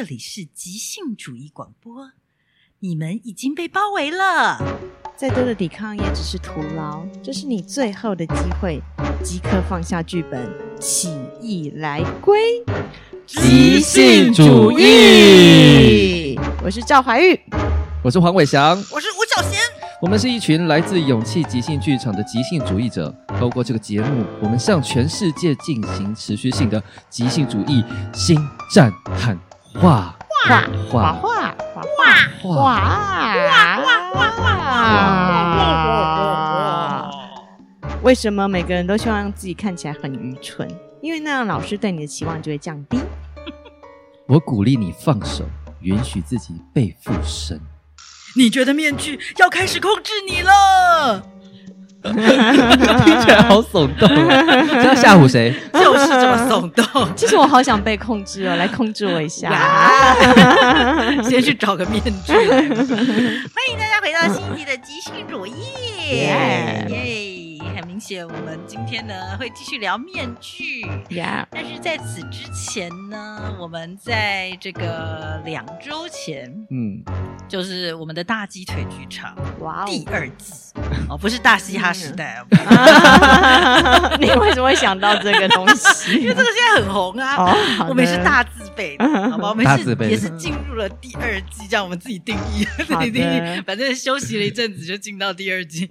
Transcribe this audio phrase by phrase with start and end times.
[0.00, 2.12] 这里是即兴主义广播，
[2.78, 4.58] 你们已经被包围了，
[5.14, 7.04] 再多的抵抗也只是徒劳。
[7.22, 8.80] 这是你最后的机会，
[9.22, 10.50] 即刻放下剧本，
[10.80, 12.40] 起义来归，
[13.26, 16.40] 即兴主义。
[16.64, 17.38] 我是赵怀玉，
[18.02, 19.60] 我是黄伟翔，我是吴小贤。
[20.00, 23.14] 我们是一群来自勇气即兴剧场的即兴主义者。
[23.38, 28.38] 透过这个节目，我们向全世界进行持续性的即兴主义新
[28.72, 29.49] 战喊话。
[29.74, 30.16] 画
[30.46, 32.54] 画画画画画画
[34.12, 34.30] 画
[37.02, 37.10] 画！
[38.02, 40.68] 为什么每个人都希望让自己看起来很愚蠢？
[41.00, 42.98] 因为那样老师对你的期望就会降低。
[44.26, 45.44] 我鼓励你放手，
[45.80, 47.60] 允许自己被附身。
[48.36, 51.22] 你觉得面具要开始控制你了？
[52.02, 55.54] 听起来好耸动，这要吓唬谁？
[55.72, 57.08] 就是这么耸动。
[57.14, 59.50] 其实我好想被控制哦，来控制我一下。
[61.28, 62.56] 先去找个面具来。
[62.62, 62.68] 欢
[63.70, 65.52] 迎大家回到新一集的即兴主义。
[67.80, 70.82] 很明显，我们今天呢会继续聊面具。
[71.08, 71.46] Yeah.
[71.50, 77.02] 但是在此之前呢，我们在这个两周前，嗯，
[77.48, 80.52] 就是我们的大鸡腿剧场，哇，第二季
[81.08, 82.44] 哦，不是大嘻哈时代。
[84.20, 86.16] 你为什么会想到这个东西？
[86.20, 87.36] 因为这个现在很红啊。
[87.36, 89.50] 哦、我们也是大字辈的，好吧？
[89.50, 93.60] 我们是也是进入了第二季，这样我们自己定义，自己定义。
[93.66, 95.90] 反正休息了一阵子，就进到第二季。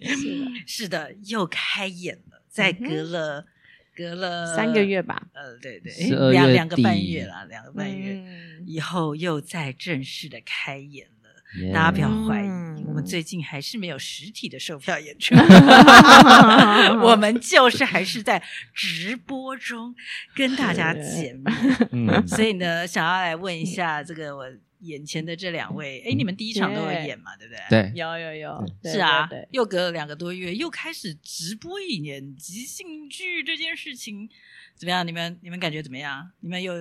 [0.65, 3.45] 是的，又开演了，再隔了、嗯、
[3.95, 5.21] 隔了三个月吧。
[5.33, 5.93] 呃，对对，
[6.31, 11.18] 两两个半月了，两个半月、嗯、以后又再正式的开演了。
[11.57, 11.73] Yeah.
[11.73, 15.33] 大家不要怀疑、嗯，我们最近还是没有实体的售票演出，
[17.01, 18.43] 我们就是还是在
[18.73, 19.95] 直播中
[20.35, 21.43] 跟大家见面。
[21.91, 24.45] 嗯，所以呢，想要来问一下这个我。
[24.83, 27.35] 眼前的这两位，哎，你们第一场都有演嘛？
[27.37, 27.91] 对不对？
[27.91, 34.29] 对，有有有，是啊，又隔了两个多月，又开始直播一年即兴剧这件事情。
[34.79, 35.05] 怎么样？
[35.05, 36.25] 你们你们感觉怎么样？
[36.39, 36.73] 你们有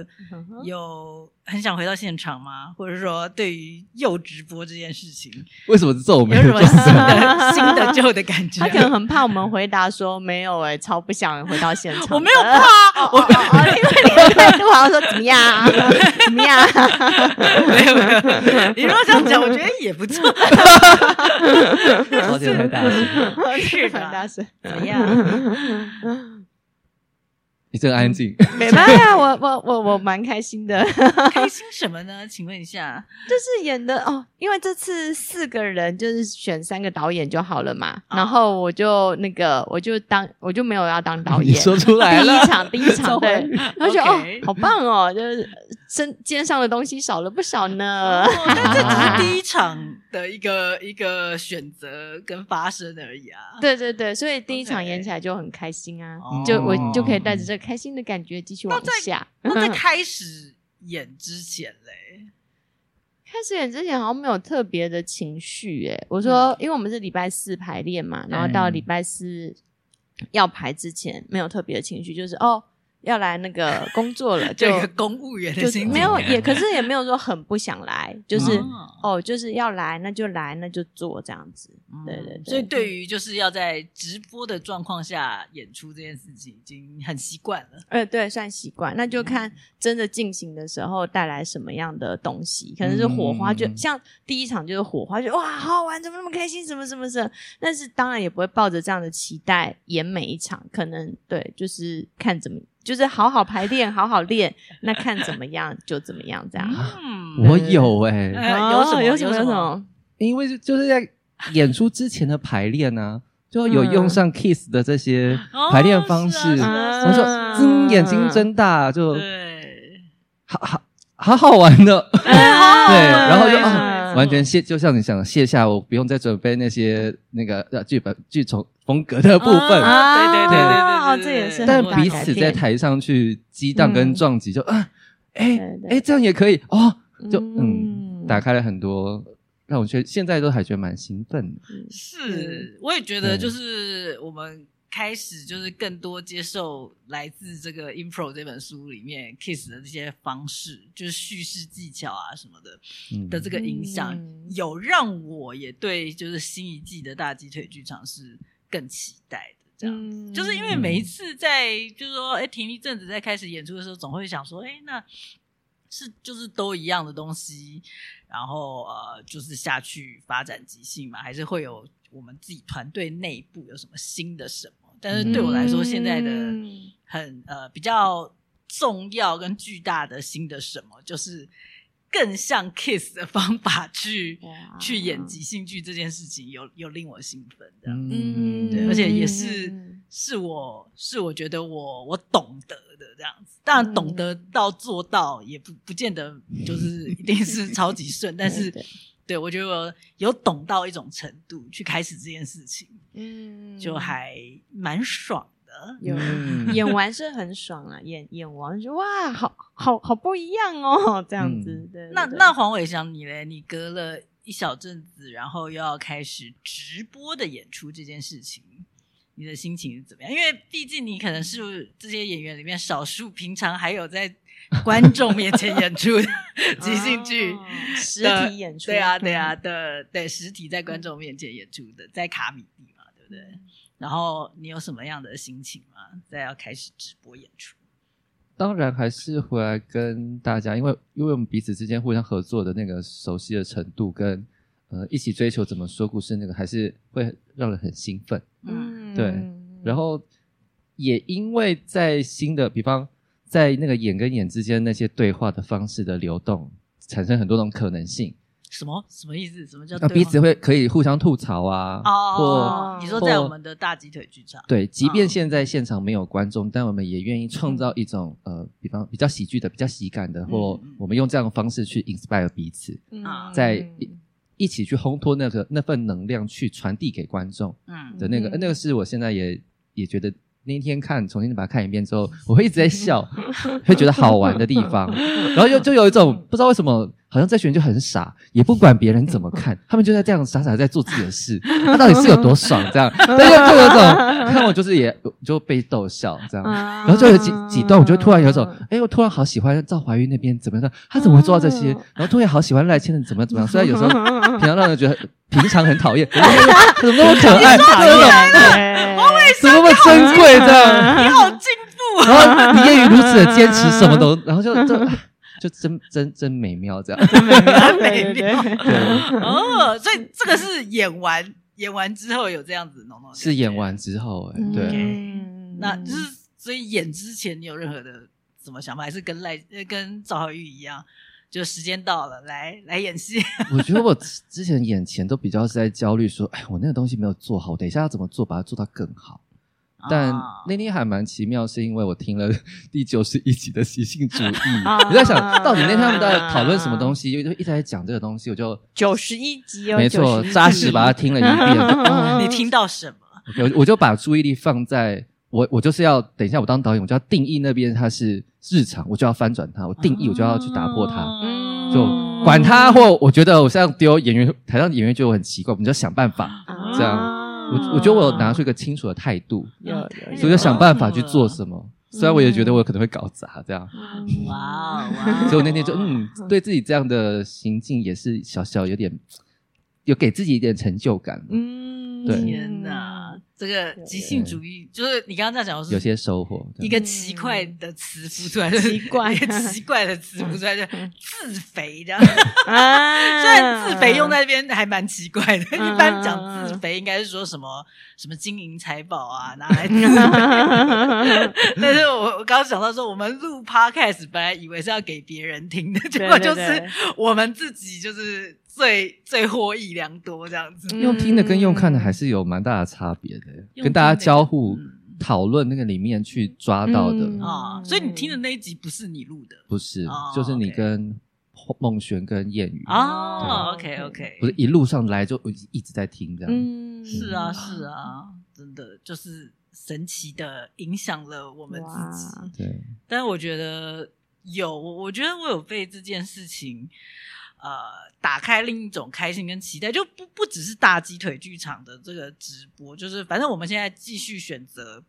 [0.65, 2.73] 有很想回到现场吗？
[2.77, 5.33] 或者说，对于又直播这件事情，
[5.67, 6.37] 为什么是皱眉？
[6.37, 8.61] 有什么新的 新的旧的感觉？
[8.61, 12.07] 他可能很怕我们回答说 没有哎、欸，超不想回到现场。
[12.13, 13.19] 我没有怕，我
[13.67, 15.67] 因为你的态度好像说怎么样？
[16.25, 16.69] 怎么样？
[17.67, 20.33] 没有没有，你如果这样讲，我觉得也不错。
[22.23, 22.93] 超级很大声，
[23.61, 25.01] 是很大声，怎么样？
[27.71, 30.83] 你真安静，没办法，我我我我蛮开心的，
[31.31, 32.27] 开心什么呢？
[32.27, 43.33] 请问一下，就是演的哦，因为这次四个人就是选三个导演就好了嘛，哦、然后我就那个我就当我就没有要当导演， 你说出来了，第一场第一场 对，
[43.77, 45.47] 然后就哦好棒哦，就是
[45.91, 49.79] 身肩上的东西少了不少呢，哦、但这只是第一场
[50.11, 57.58] 的一个一个选择跟发生而已啊，对对对，所以第一场演起来就很开心啊，哦、就我就可以带着这个。
[57.59, 59.27] 开心的感觉继续往下。
[59.43, 62.27] 那在，开始演之前嘞，
[63.27, 66.07] 开始演之前好像没有特别的情绪哎。
[66.09, 69.55] 我说，因为我们是礼拜四排练嘛，然后到礼拜四
[70.31, 72.65] 要排之前，没有特别的情绪，就是哦。
[73.03, 74.67] 要来那个 工作了， 就
[74.97, 81.71] 公务员的心情，没有也，可是也没有说很不想来， 就是哦，哦，就是要来，那就来，那就做这样子。
[81.93, 87.79] 嗯、对，对对，所以对于就是要在直播的状况下演出这件事情，已经很习惯了。
[87.89, 88.95] 呃，对，算习惯。
[88.97, 97.31] 那就看真的进行的时候带来什么样的东西，可能是火花，就像第一场就是火花，就哇，好好玩，怎么那么开心，什么什么什么。
[97.59, 102.59] 但是当然也不会抱着这样的期待演每一场，可能对，就是看怎么。
[102.89, 106.67] 就是好好排练，好好练，那看怎么样就怎么样，这样。
[107.05, 109.03] 嗯，我有哎、欸呃，有什么？
[109.03, 109.37] 有什么？
[109.37, 109.85] 有什么？
[110.17, 111.07] 因为就是在
[111.53, 113.21] 演出之前的排练呢、啊，
[113.51, 115.39] 就有用上 Kiss 的这些
[115.71, 116.57] 排练方式。
[116.57, 117.25] 我、哦、说，
[117.61, 120.01] 嗯眼睛睁大，就对，
[120.47, 120.81] 好好
[121.17, 122.09] 好好玩的。
[122.25, 128.67] 对，然后就啊，完全卸，就像你想卸下，我不用再准备那些那个剧本剧从。
[128.89, 131.67] 风格的部分，啊、对对对对对，哦，这也是。
[131.67, 134.91] 但彼此在台上去激荡跟撞击，就啊，
[135.35, 135.59] 哎
[135.91, 136.97] 哎，这样也可以哦，
[137.31, 139.23] 就嗯，打开了很多，
[139.67, 141.61] 让我觉得现在都还觉得蛮兴奋的。
[141.91, 152.81] 是，我也觉得，就是我们开始就是更多接受来自这个《Impro》这本书里面 Kiss 的这些方式，就是叙事技巧啊什么的、
[153.15, 158.39] 嗯、的这个影响、嗯，有让我也对就是新一季的大鸡腿剧场是。
[158.71, 165.05] 更期待的这样子、嗯，就是因为每一次在就是说，哎，停一阵子在开始演出的时候，总会想说，哎，那
[165.91, 167.83] 是就是都一样的东西，
[168.29, 174.89] 然后呃，就是下去发展即兴嘛，还是会有我们自己团队内部有什么新的什么？
[175.01, 176.31] 但是对我来说，现在的
[177.05, 178.35] 很呃比较
[178.67, 181.49] 重要跟巨大的新的什么，就是
[182.11, 184.41] 更像 Kiss 的方法去
[184.81, 189.87] 去演即兴剧这件事情，有有令我兴奋的，嗯，对，而且也是。
[190.11, 196.35] 是我是我觉得我我懂得的这样子，当然懂得到做到也不不见得
[196.65, 198.73] 就是一定是超级顺，但是
[199.27, 204.35] 对我觉得我有懂到一种程度去开始这件事情，嗯，就还
[204.73, 205.47] 蛮爽
[205.87, 205.99] 的。
[206.01, 206.17] 有
[206.73, 211.89] 演完是很爽啊，演演完就哇，好好好不一样哦，这样子。
[211.93, 213.45] 对，那那黄伟翔你嘞？
[213.45, 218.63] 你隔了一小阵子，然后又要开始直播的演出这件事情。
[219.35, 220.33] 你的心情是怎么样？
[220.33, 224.35] 因为毕竟你可能是这些演员里面少数平常还有在
[224.85, 226.29] 观众面前演出的
[226.81, 227.57] 即兴剧，
[227.95, 233.41] 实体演出，对啊，对啊的，对实体在观众面前演出的，在卡米地嘛，对不对？
[233.99, 236.21] 然后你有什么样的心情吗？
[236.31, 237.77] 在要开始直播演出？
[238.57, 244.47] 当然还是回来跟大家，因为因为我们彼此之间互相合作的那个熟悉的程度跟。
[244.91, 248.41] 呃，一起追求怎么说故事，那个还是会让人很兴奋。
[248.63, 249.39] 嗯，对。
[249.85, 250.19] 然后
[250.97, 253.07] 也因为在新的，比方
[253.45, 258.35] 在那个眼跟眼之间那些对话的方式的流动，产生很多种可能性。
[258.71, 259.67] 什么什么意思？
[259.67, 260.15] 什么叫对话？
[260.15, 262.01] 彼此会可以互相吐槽啊？
[262.05, 272.99] 哦，或你说在我们的大鸡腿剧场，对，即便现在现场没有观众，但我们也愿意创造一种呃，比方比较喜剧的、比较喜感的，或我们用这样的方式去 inspire 彼此，
[273.53, 273.89] 在。
[274.61, 279.63] 一起去烘托那个那份能量，去传递给观众，嗯，的那个，嗯、那个是我现在也
[279.95, 280.35] 也觉得
[280.69, 283.27] 那天看重新把它看一遍之后，我会一直在笑，
[283.85, 285.11] 会觉得好玩的地方，
[285.55, 287.11] 然后又就有一种不知道为什么。
[287.31, 291.61] 好像这群人就很傻，也不管别人怎么看，他们就在这样傻傻在做自己的事。
[291.85, 292.83] 他到底是有多爽？
[292.91, 294.01] 这样， 但是就有种
[294.51, 300.91] 看我就是也就被逗笑这样，然后就有几几段，我就突然有种，哎，我突然好喜欢赵怀玉那边怎么样？
[301.11, 301.89] 他怎么会做到这些？
[302.15, 303.69] 然后突然好喜欢赖谦的怎么怎么样？
[303.69, 305.15] 虽然有时候平常让人觉得
[305.51, 307.77] 平常很讨厌， 怎么那么可爱？
[307.77, 307.95] 这种
[309.61, 310.59] 怎么那么珍贵？
[310.59, 311.67] 这样你好进
[311.97, 312.41] 步，然后
[312.73, 315.09] 你业余如此的坚持，什么都， 然后就就。
[315.61, 318.63] 就真真真美妙，这样真美妙，美妙。
[318.63, 323.35] 对哦，所以这个是演完演完之后有这样子弄弄。
[323.35, 324.85] 是演完之后，哎，对。
[325.81, 328.29] 那就是所以演之前你有任何的
[328.65, 331.05] 什么想法，还是跟赖跟赵怀玉一样，
[331.51, 333.39] 就时间到了来来演戏？
[333.73, 334.15] 我觉得我
[334.49, 339.41] 之前演前都比较是在焦虑，说，哎，我那个东西没有做好，等一下要怎么做，把它做到更好。
[340.09, 340.33] 但
[340.69, 342.49] 那天还蛮奇妙，是因为我听了
[342.93, 344.49] 第九十一集的习性主义，
[345.09, 352.39] 我在想到底那天他们在讨论什么东西，就一直在讲这个东西，我就九十一集哦，没错，扎实把它听了一遍。
[352.41, 353.17] 你听到什么？
[353.65, 361.25] 我我就把注意力放在我我就是要等一下，我当导演，我就要定义那边它是日常，我就要翻转它，我定义我就要去打破它，
[361.93, 362.05] 就
[362.45, 366.51] 管它或我觉得我这样丢演员台上演员觉得我很奇怪，我们就要想办法
[366.95, 367.17] 这样。
[367.71, 369.67] 我我觉得我有拿出一个清楚的态度，
[370.37, 371.87] 所以就想办法去做什么。
[372.11, 373.87] 虽然我也觉得我可能会搞砸这样。
[374.47, 375.45] 哇哇！
[375.49, 379.13] 所以我那天就嗯，对自己这样的行径也是小小有点，
[380.05, 381.45] 有给自己一点成就感。
[381.51, 382.43] 嗯，对。
[382.43, 383.37] 天哪！
[383.59, 390.87] 这个即兴主义就是你刚刚在讲的是有些收获，一个奇怪的词浮出来，奇怪奇怪的词浮出来就
[391.19, 392.21] 自肥这样。
[392.23, 397.85] 虽然自肥用在这边还蛮奇怪的，一般讲自肥应该是说什么
[398.17, 401.75] 什么金银财宝啊拿来自肥。
[401.83, 408.57] 但是我我刚刚想到说，我们录 Podcast 本来以为是要给别人听的，结果就是我们自己就是。
[408.79, 414.79] 最最获益良多这样子，用听的跟用看的还是有蛮大的差别的，跟大家交互
[415.19, 417.83] 讨论那个里面去抓到的啊。
[417.85, 421.19] 所以你听的那一集不是你录的，不是，就是你跟
[421.79, 423.73] 孟璇跟谚语哦。
[423.75, 425.41] OK OK，不是一路上来就
[425.71, 426.53] 一直在听这样。
[426.53, 432.65] 嗯，是啊是啊，真的就是神奇的影响了我们自己。
[432.65, 434.09] 对，但是我觉得
[434.45, 436.89] 有，我觉得我有被这件事情。
[437.61, 445.03] 呃，打开另一种开心跟期待，就不不只是大鸡腿剧场的这个直播，就是反正我们现在继续选择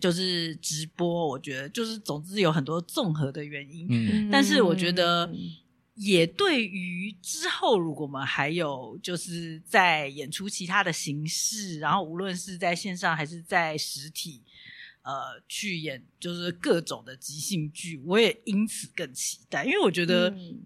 [0.00, 5.30] 就是直播，我觉得就是总之有很多综合的原因，嗯，但是我觉得
[5.94, 14.42] 也对于之后如果我们还有就是在演出其他的形式，然后无论是在线上还是在实体。
[15.06, 20.58] 呃去演就是各种的即兴剧，我也因此更期待，因为我觉得、嗯、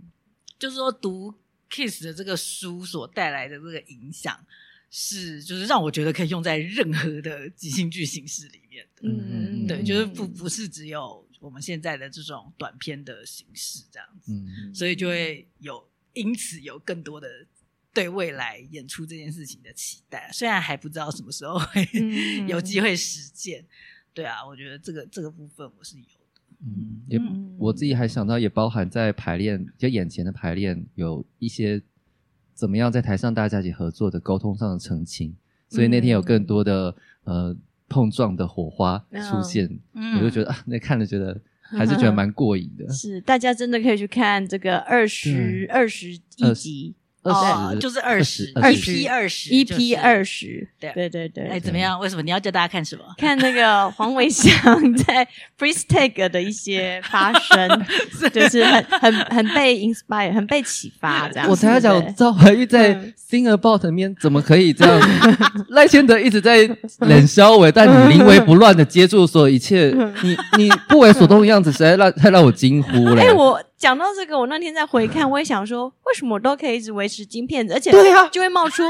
[0.59, 1.35] 就是说读
[1.71, 4.45] Kiss 的这个书所带来的这个影响。
[4.91, 17.29] 是，就是让我觉得可以用在任何的即兴剧形式里面的，嗯，对，就是不不是只有我们现在的这种短片的形式这样子，嗯，所以就会有因此有更多的
[17.93, 21.87] 对未来演出这件事情的期待，虽然还不知道什么时候会
[22.49, 23.63] 有机会实践，
[24.15, 26.18] 对啊，我觉得这个这个部分我是有的，
[26.61, 27.21] 嗯，也
[27.57, 31.83] 我自己还想到也包含在排练，就眼前的排练有一些。
[32.55, 35.33] 怎么样在台上大家一起合作的沟通上的澄清，
[35.69, 37.57] 所以那天有更多的、嗯、呃
[37.89, 42.85] 碰撞的火花出现，嗯、我就觉得啊，那看着觉得还是觉得蛮过瘾的。
[42.93, 46.97] 是，大家真的可以去看这个二十二十一集。
[47.33, 51.49] 哦，就是二十，二 EP 二十一 P 二十，对对对对。
[51.49, 51.99] 哎，怎么样？
[52.01, 53.03] 为什么你要叫大家看什么？
[53.19, 54.53] 看那个黄伟翔
[54.95, 55.27] 在
[55.59, 57.87] Freeze Tag 的一些发声，
[58.33, 61.49] 就是很很很被 inspire，很被启发这样。
[61.49, 62.95] 我才要讲赵怀玉在
[63.31, 65.01] Sing About 里面怎么可以这样？
[65.71, 66.69] 赖谦德一直在
[67.01, 73.23] 冷笑我，但你临危不乱的接住所有一切，你你不为所动的样子，实在让太让我惊呼了。
[73.23, 73.61] 哎，我。
[73.79, 77.93] 讲到这个，我那天在回看，我也想说，为什么我都可以一直维持金片子，而且
[78.33, 78.83] 就会冒出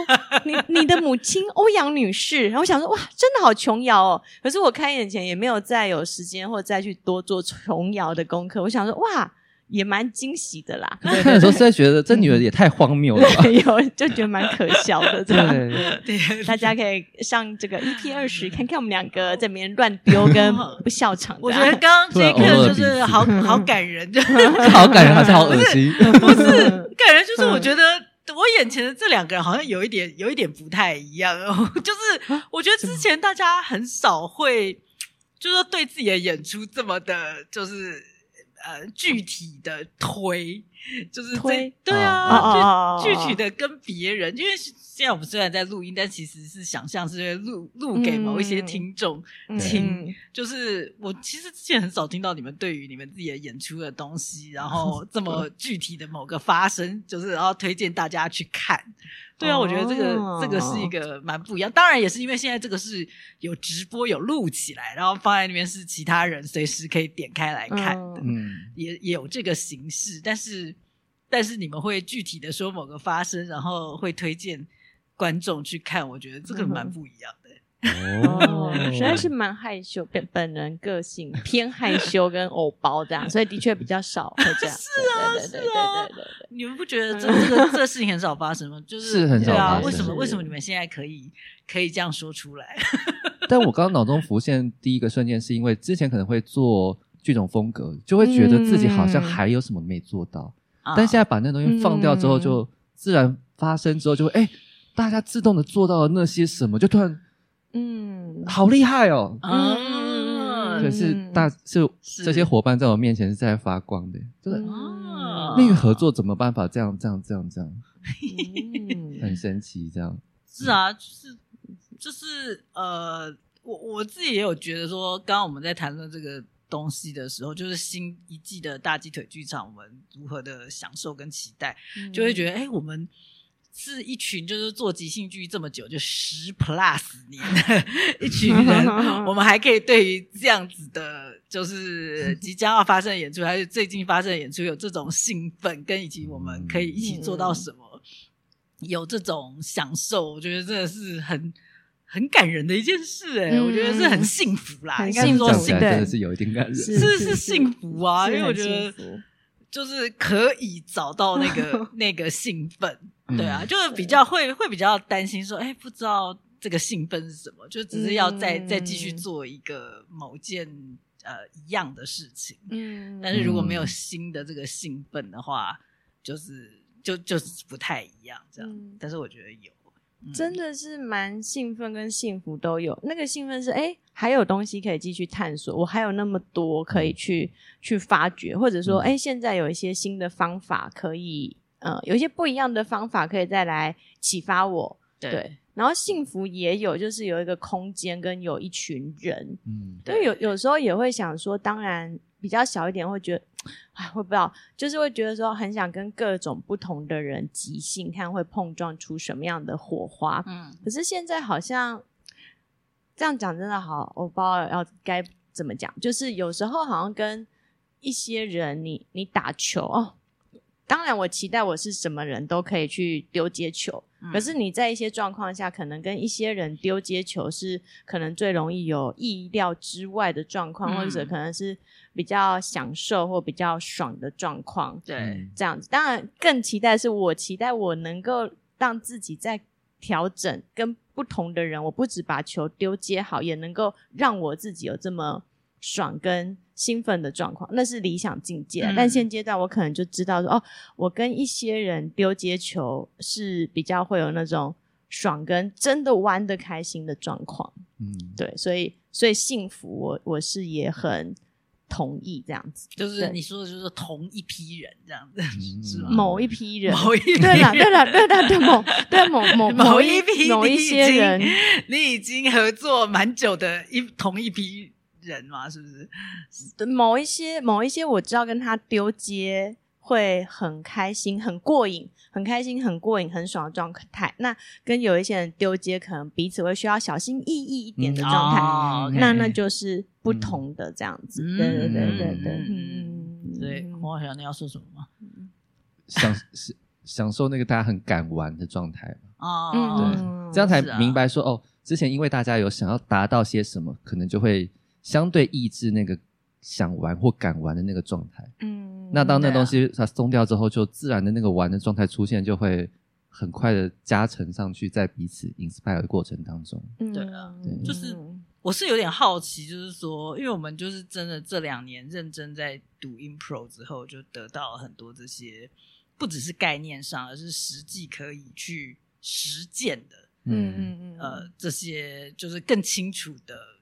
[0.44, 4.20] 你你的母亲欧阳女士，然后我想说，哇，真的好琼瑶哦。
[4.42, 9.30] 可是我开眼前也没有再有时间或再去多做琼瑶的功课，我想说，哇。
[9.68, 10.88] 也蛮惊喜的啦！
[11.22, 15.22] 看的时候实在觉得这女的也太荒谬了吧， 有就觉得蛮可笑的。
[15.24, 15.36] 对
[16.06, 21.38] 对，大家可以上这个 EP 二十看看我们两个在里面乱丢跟不笑场。
[21.42, 24.22] 我觉得刚刚这一刻就是好好感人，就
[24.70, 25.92] 好感人还是好恶心？
[26.20, 26.44] 不是
[26.96, 27.82] 感人，就是我觉得
[28.34, 31.70] 我眼前的这两个人好像有一点有一点不太一样哦。
[31.84, 34.72] 就是我觉得之前大家很少会，
[35.38, 38.07] 就是说对自己的演出这么的，就是。
[38.68, 40.62] 呃，具体的推
[41.12, 49.22] 就是推，对啊，具具体的跟别人，因为现在我们虽然在录音，但其实是想象是录录给某一些听众
[49.58, 50.14] 听。
[50.32, 58.82] 就是我其实之前很少听到你们对于你们自己的演出的东西，然后 这么具体的某个发生，就是然后推荐大家去看。
[59.38, 60.42] 对啊，我觉得这个、oh.
[60.42, 61.70] 这个是一个蛮不一样。
[61.70, 63.06] 当然也是因为现在这个是
[63.38, 70.20] 有直播有录起来，然后放在那边是其他人随时可以点开来看的，嗯，也也有这个形式。
[70.24, 70.67] 但是
[71.28, 74.66] 但是你们会具体的说某个发生，然后会推荐
[75.16, 77.48] 观众去看，我觉得这个蛮不一样的。
[77.80, 84.76] 哦，实在是蛮害羞，本本人个性偏害羞跟偶包这样，所以的确比较少会这样。
[84.76, 85.70] 是啊，对对对对
[86.08, 86.24] 对对。
[86.50, 88.82] 你们不觉得这这个这事情很少发生吗？
[88.84, 89.84] 就是很少发生。
[89.84, 91.30] 为什么为什么你们现在可以
[91.68, 92.76] 可以这样说出来？
[93.48, 100.52] 但我刚刚脑中浮现第一个瞬间，是因为之前可能会做剧种风格，就会觉得自己好像还有什么没做到，
[100.96, 104.48] 但现在把那东西放掉之后，就自然发生之后，就会哎，
[104.94, 107.20] 大家自动的做到了那些什么，就突然。
[107.74, 109.38] 嗯，好厉害哦！
[109.42, 111.86] 嗯，可是大是。
[112.24, 114.58] 这些伙伴在我面前是在发光的，就是
[115.58, 117.70] 那个合作怎么办法这样这样这样这样，
[118.94, 120.16] 嗯，很神奇这样。
[120.50, 121.36] 是啊，就是
[121.98, 123.30] 就是呃，
[123.62, 131.76] 我我自己也有觉得说，刚刚我们在谈论这个东西的时候，就是新一季的大鸡腿剧场，我们如何的享受跟期待，
[132.12, 133.08] 就会觉得哎，我们。
[133.80, 137.86] 是一群就是做即兴剧这么久，就十 plus 年的
[138.26, 138.86] 一群人，
[139.24, 148.02] 我们还可以对于这样子的，就是即将要发生的演出，还是最近发生的演出，有这种兴奋，跟以及我们可以一起做到什么，
[148.80, 151.52] 有这种享受，我觉得真的是很
[152.10, 159.22] 很感人的一件事，欸，哎，我觉得是很幸福啦，应该说真的是有一点感人，是是幸福啊，因为我觉得
[159.70, 162.98] 就是可以找到那个 那个兴奋。
[163.36, 170.66] 对啊，就是比较会会比较担心说，哎，不知道这个兴奋是什么，就只是要再、嗯、再继续做一个某件
[171.24, 172.56] 呃一样的事情。
[172.70, 175.78] 嗯，但是如果没有新的这个兴奋的话，
[176.22, 178.70] 就是就就是不太一样这样。
[178.70, 179.77] 嗯、但是我觉得有，嗯、
[180.34, 182.98] 真的是蛮兴奋跟幸福都有。
[183.02, 191.56] 那个兴奋是，哎，还有东西可以继续探索，我还有那么多可以去去发掘，或者说，哎，现在有一些新的方法可以。
[191.80, 195.56] 嗯，有一些不一样的方法可以再来启发我，对，对。
[195.74, 200.24] 然后幸福也有，就是有一个空间跟有一群人，嗯，对。
[200.24, 203.44] 有有时候也会想说，当然比较小一点会觉得，
[203.92, 210.42] 哎，我不知道，就是会觉得说很想跟各种不同的人即兴，看会碰撞出什么样的火花。
[210.46, 212.02] 嗯，可是现在好像
[213.16, 215.92] 这样讲真的好，我不知道要该怎么讲？
[216.00, 217.46] 就是有时候好像跟
[218.00, 220.14] 一些人你，你你打球哦。
[220.86, 224.04] 当然，我期待我是什么人都可以去丢接球。
[224.20, 231.76] 嗯、可是你在一些状况下，可能跟一些人丢接球是可能最容易有意料之外的状况，嗯、或者可能是
[232.14, 235.00] 比较享受或比较爽的状况。
[235.04, 235.88] 对，这样子。
[235.88, 239.60] 当然，更期待是我期待我能够让自己在
[240.00, 245.42] 调整，跟不同的人，我不只把球丢接好，也能够让我自己有这么。
[245.80, 248.84] 爽跟兴奋的状况，那是理想境界。
[248.84, 250.62] 嗯、但现阶段，我可能就知道说，哦，
[250.96, 254.74] 我跟一些人丢接球是比较会有那种
[255.08, 257.72] 爽跟真的玩的开心的状况。
[257.98, 261.34] 嗯，对，所以所以幸福我，我我是也很
[261.88, 262.86] 同意这样子。
[262.94, 266.10] 就是你说的就是同一批人这样子，嗯、 是吗？
[266.10, 271.40] 某一批人，某一批人对了，对了，对了，对某对某某某一批某一些人，
[271.88, 274.92] 你已经合作蛮久的一同一批。
[275.28, 276.08] 人嘛，是不是？
[276.86, 284.34] 某一些某一些，我知道跟他丢接会很开心、很过瘾、很开心、很过瘾、很爽的状态。
[284.38, 288.60] 那跟有一些人丢接，可能彼此会需要小心翼翼一点的状态。
[288.60, 291.42] 嗯、那那就是不同的这样子。
[291.42, 292.52] 嗯、对对对对对。
[292.68, 293.92] 嗯，对。
[294.00, 295.08] 我想你要说什么吗？
[296.06, 296.34] 享
[297.04, 299.14] 享受那个大家很敢玩的状态。
[299.36, 304.70] 哦，对，这样才明白说、啊、哦，之前因为大家有想要达到些什么，可能就会。
[305.08, 306.18] 相对抑制那个
[306.60, 312.86] 想玩或敢玩的那个状态，嗯，那当那东西它松掉之后，就自然的那个玩的状态出现，就会
[313.30, 318.14] 很快的加成上去，在彼此 inspire 的过程当中，嗯，对啊，对，就是
[318.60, 325.70] 我是有点好奇，就是说，因为我们就是真的这两年认真在读 impro 之后，就得到了很多这些，
[326.18, 333.77] 不只是概念上，而是实际可以去实践的，嗯嗯嗯，呃，这些就是更清楚的。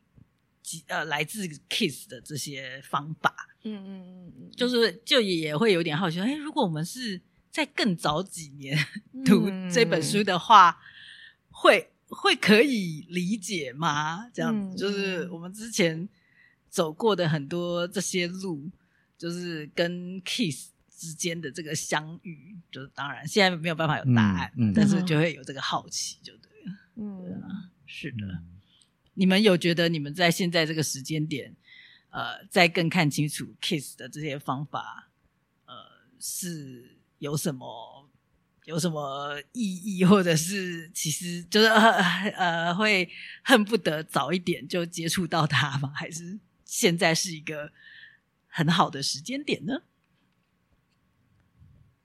[0.89, 8.77] 呃，来自 Kiss 的这些方法，嗯嗯嗯嗯，就是就也会有点好奇，哎，如果我们是在更早几年
[9.25, 10.83] 读这本书的话，嗯、
[11.51, 14.29] 会会可以理解吗？
[14.35, 16.09] 这样子，嗯、就是我们之前
[16.69, 18.69] 走过的很多这些路，
[19.17, 24.71] 就是跟 Kiss 之间的这个相遇，就是当然现在没有办法有答案，嗯。
[24.71, 27.43] 嗯、但是就会有这个好奇，就对了，嗯，
[27.87, 28.43] 是的。
[29.19, 31.57] 你们有觉得你们在现在这个时间点，
[32.11, 35.09] 呃，再更看清楚 Kiss 的这些方法，
[35.65, 35.75] 呃，
[36.21, 38.09] 是有什么
[38.67, 43.11] 有什么意义，或者是其实就是 呃呃会
[43.43, 45.93] 恨不得早一点就接触到它吗？
[45.95, 47.73] 还是现在是一个
[48.49, 49.83] 很好的时间点呢？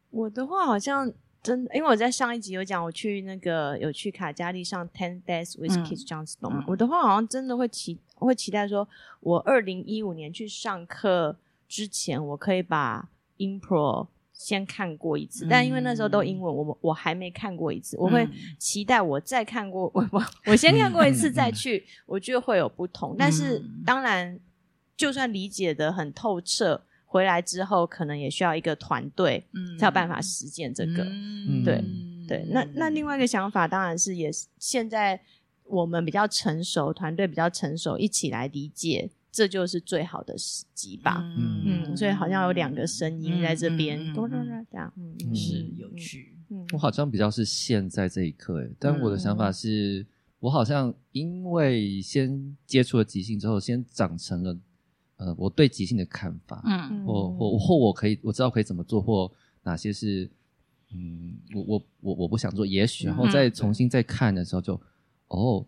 [0.10, 1.14] 我的话好像。
[1.44, 8.88] 真的，因为我在上一集有讲，我去那个有去卡加利上 Ten Days with Kids Johnstone，嗯、我的话好像真的会期会期待说，
[9.22, 11.36] 我二零一五年去上课
[11.68, 18.28] 之前，我可以把 Impro 先看过一次，嗯、但因为那时候都英文，我我还没看过一次，我会
[18.60, 23.16] 期待我再看过，我我我先看过一次再去，我觉得会有不同。
[23.18, 24.40] 但是当然，
[24.96, 26.84] 就算理解的很透彻。
[27.12, 29.46] 回来之后，可能也需要一个团队，
[29.78, 31.04] 才有办法实践这个。
[31.04, 31.84] 嗯、对
[32.26, 35.22] 对，那那另外一个想法，当然是也是现在
[35.66, 41.18] 我们比较成熟，团队比较成熟，一起来理解，这就是最好的时机吧。
[41.38, 46.38] 嗯嗯，所以好像有两个声音在这边，这样，嗯，是有趣。
[46.50, 50.08] 嗯，我好像比较是现在这一刻，哎，但我的想法是，嗯、
[50.40, 54.58] 我好像因为先接触了即兴之后，先长成了。
[55.22, 59.32] 呃，我对即兴的看法，嗯，或或或我可以我知道可以怎么做，或
[59.62, 60.28] 哪些是，
[60.96, 64.82] 嗯，我我我我不想做，也许然后再重新再看的时候就，嗯、
[65.28, 65.66] 哦，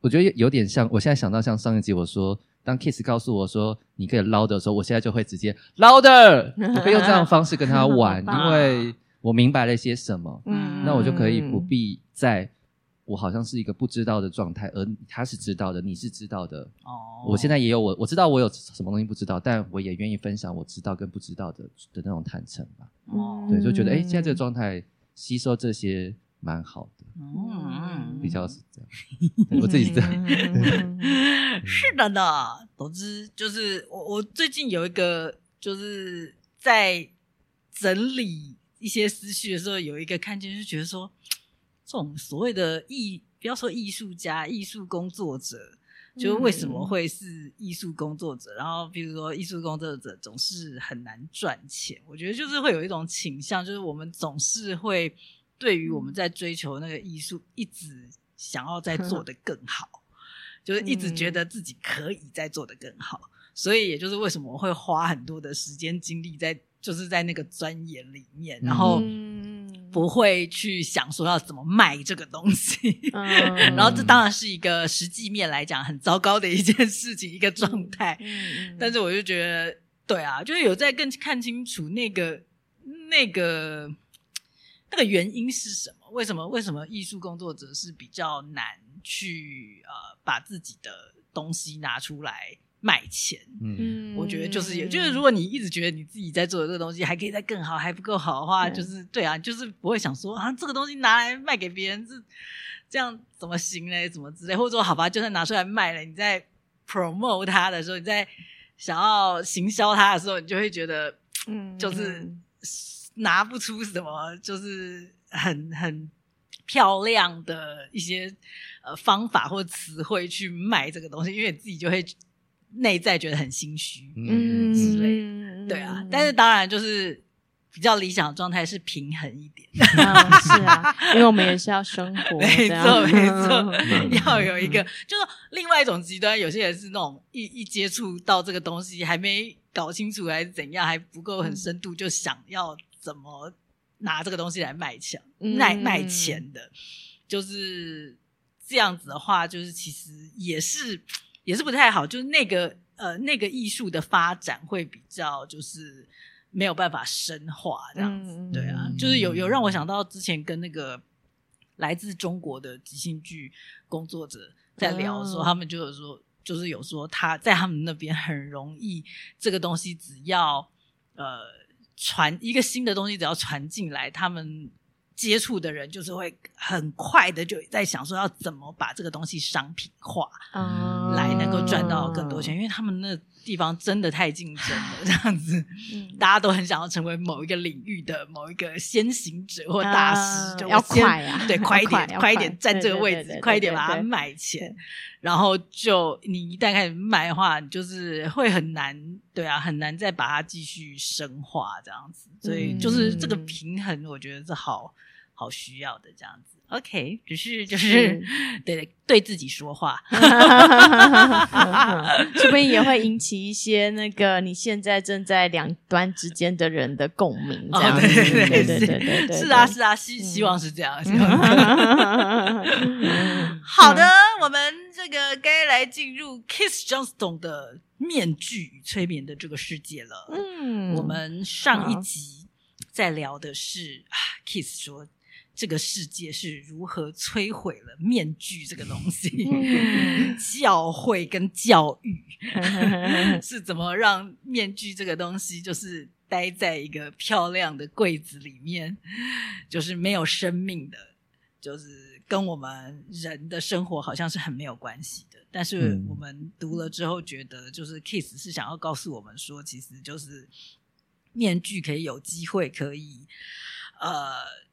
[0.00, 12.48] 我觉得有点像，我现在想到像上一集我说，当 Kiss 告诉我说你可以 louder 的时候，我现在就会直接 louder，我可以用这样的方式跟他 玩，因为我明白了一些什么，嗯，那我就可以不必再。
[13.06, 16.62] 我好像是一个不知道的状态，而他是知道的，你是知道的。
[16.84, 22.90] 哦，我现在也有我，我知道我有什么东西不知道，但我也愿意分享我知道跟不知道的的那种坦诚吧。
[23.06, 24.82] 哦，对，就觉得哎，现在这个状态
[25.14, 27.04] 吸收这些蛮好的。
[27.16, 30.10] 嗯，比较是这样，我自己是这样。
[31.66, 32.22] 是的呢，
[32.76, 37.06] 总之就是我我最近有一个就是在
[37.70, 41.12] 整理一些思绪的时候，有一个看见，就觉得说。
[41.84, 45.58] 这种所谓的艺，不要说艺术家、艺术工作者，
[46.16, 48.52] 就为什么会是艺术工作者？
[48.52, 52.00] 嗯、然后，比如说，艺术工作者总是很难赚钱。
[52.06, 55.14] 我觉得就是会有一种倾向，就是我们总是会
[55.58, 59.88] 对于我们在追求那个艺术，一直想要再做的更好。
[59.92, 60.08] 嗯、
[60.64, 69.00] 就是一直觉得自己可以再做的更好，嗯、所以也就是为什么我会花很多的时间精力在就是在那个钻研里面，然后
[69.92, 78.16] 不会去想说要怎么卖这个东西，嗯、 然后这当然是一个实际面来讲很糟糕的一件事情，一个状态。
[78.20, 82.42] 嗯、但是我就觉得，对啊，就是有在更看清楚那个
[83.08, 83.88] 那个
[84.90, 86.10] 那个原因是什么？
[86.10, 88.64] 为什么为什么艺术工作者是比较难
[89.02, 90.90] 去呃把自己的
[91.32, 93.40] 东西拿出来卖钱？
[93.62, 102.22] 嗯，我觉得就是也，就是如果你一直觉得你自己在做的这个东西还可以再更好，还不够好的话，就是对啊，就是不会想说啊，这个东西拿来卖给别人是
[102.90, 104.08] 这样怎么行嘞？
[104.08, 106.44] 怎么之类，或者说好吧，就算拿出来卖了，你在
[106.86, 108.28] promote 它的时候，你在
[108.76, 111.16] 想要行销它的时候，你就会觉得，
[111.46, 112.30] 嗯，就是
[113.14, 115.12] 拿不出什么，就是。
[115.36, 116.08] 很很
[116.64, 118.32] 漂亮的一些
[118.84, 122.00] 呃方法或词汇去卖这个东西，因为你自己就会
[122.76, 125.20] 内在觉得很心虚，嗯之类
[125.62, 126.04] 的，对啊。
[126.10, 127.22] 但是当然就是
[127.72, 143.52] 比较理想的状态是平衡一点，嗯、 是啊，因为我们也是要生活， 没错没错，要有一个就是另外一种极端，有些人是那种一一接触到这个东西还没搞清楚还是怎样，还不够很深度，就想要怎么。
[143.98, 146.70] 拿这个东西来卖钱，卖卖钱的，
[147.26, 148.14] 就是
[148.66, 151.00] 这样子的话，就是其实也是
[151.44, 156.08] 也是不太好，就是那个呃那个艺术的发展会比较就是
[156.50, 161.00] 没有办法深化这样子，嗯、对啊，就是有有让我想到之前跟那个
[161.76, 163.52] 来自中国的即兴剧
[163.88, 169.04] 工作者在聊的时候，嗯、他们就有说，就是有说他在他们那边很容易，
[169.38, 170.68] 这个东西只要
[171.14, 171.64] 呃。
[171.96, 174.68] 传一个新的东西，只要传进来，他们
[175.14, 194.74] 接触的人就是会很快的就在想说要怎么把这个东西商品化，嗯、来能够赚到更多钱，因为他们那地方真的太竞争了， 这样子，嗯、大家都很想要成为某一个领域的某一个先行者或大师，嗯、就要快啊，对，快一点， 快，快一点占这个位置，快一点把它卖钱，
[195.24, 198.94] 然后就你一旦开始卖的话，你就是会很难，
[199.32, 204.92] 对啊，很难再把它继续深化这样子，所以就是这个平衡，我觉得是好。
[205.36, 208.22] 好需要的这样子，OK，只是就是，是
[208.64, 210.00] 对对自己说话，
[212.36, 218.00] 说不定也会引起一些那个你现在正在两端之间的人的共鸣，这样。
[218.00, 219.50] 子，对对对对对对，是。
[219.50, 220.94] 啊是啊，希希望是这样。
[223.66, 224.06] 好的，
[224.40, 224.72] 我们
[225.04, 230.30] 这个该来进入 Keith Johnstone 的面具与催眠的这个世界了。
[230.32, 232.48] 嗯，我们上一集
[232.90, 235.06] 在聊的是啊，Keith 说。
[235.56, 239.48] 这个世界是如何摧毁了面具这个东西？
[239.48, 242.24] 嗯、教会跟教育
[243.40, 248.96] 是怎么让面具这个东西就是待在一个漂亮的柜子里面，
[249.68, 250.98] 就是没有生命的，
[251.60, 255.38] 就是跟我们人的生活好像是很没有关系的。
[255.50, 260.48] 但是我们读了之后觉得，就是 Keith 是想要告诉我们说，其实就是
[261.32, 263.26] 面具可以有机会可以
[264.00, 264.64] 呃。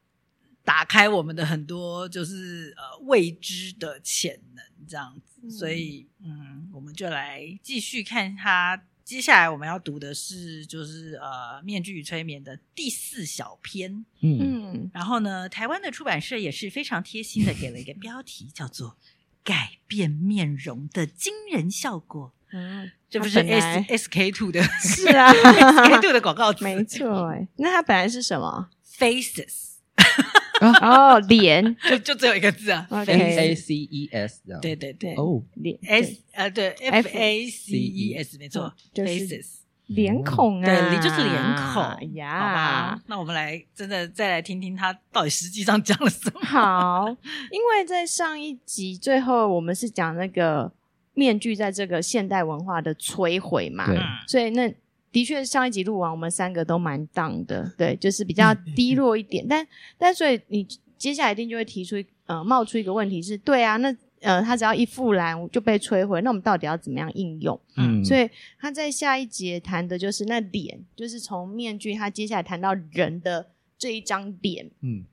[0.64, 8.86] 打开我们的很多就是呃未知的潜能，这样子，所以嗯，我们就来继续看它。
[9.12, 18.96] 接下来我们要读的是就是呃面具与催眠的第四小篇，嗯，然后呢，台湾的出版社也是非常贴心的给了一个标题，叫做
[19.44, 22.34] “改变面容的惊人效果”。
[22.54, 27.28] 嗯，这不是 S S K Two 的，是啊， S K Two 的广告词，没错。
[27.32, 29.72] 哎，那它本来是什么？Faces。
[30.62, 39.56] 哦，脸 就就只有一个字啊，F A C E S，对对对，哦，脸 S 呃对，F A C E S 没错，faces
[39.88, 42.14] 脸孔啊，对，就是脸孔。
[42.14, 42.40] 呀。
[42.40, 46.40] 好吧，那我们来真的再来听听他到底实际上讲了什么。
[46.42, 47.08] 好，
[47.52, 50.72] 因为在上一集最后我们是讲那个
[51.14, 54.74] 面具在这个现代文化的摧毁嘛，对，所以那。
[55.12, 59.46] 的确，上一集录完，我们三个都蛮 down 的，对，就是比较低落一点。
[59.48, 60.66] 但但所以你
[60.98, 67.60] 接下来一定就会提出，呃，冒出一个问题是，对啊，那呃，他只要一复燃就被摧毁，那我们到底要怎么样应用？
[67.76, 73.48] 嗯，所以他在下一节谈的就是那脸，就是从面具，他接下来谈到人的
[73.78, 75.04] 这一张脸，嗯，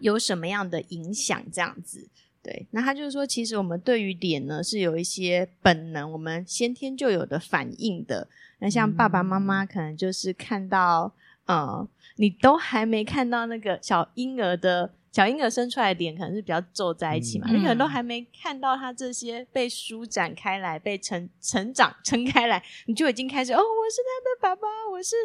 [0.00, 1.44] 有什么样的影响？
[1.52, 2.08] 这样子，
[2.42, 8.28] 对，那他就是说，其实我们对于脸呢是有一些本能，我们先天就有的反应的。
[8.62, 11.12] 那像爸爸妈妈可能就是看到，
[11.46, 25.16] 呃，你都还没看到那个小婴儿的小婴儿生出来的脸可能是比较皱在一起嘛，嗯、你可能都还没看到他这些被舒展开来、被成成长撑开来，你就已经开始哦，我是他的爸爸，我是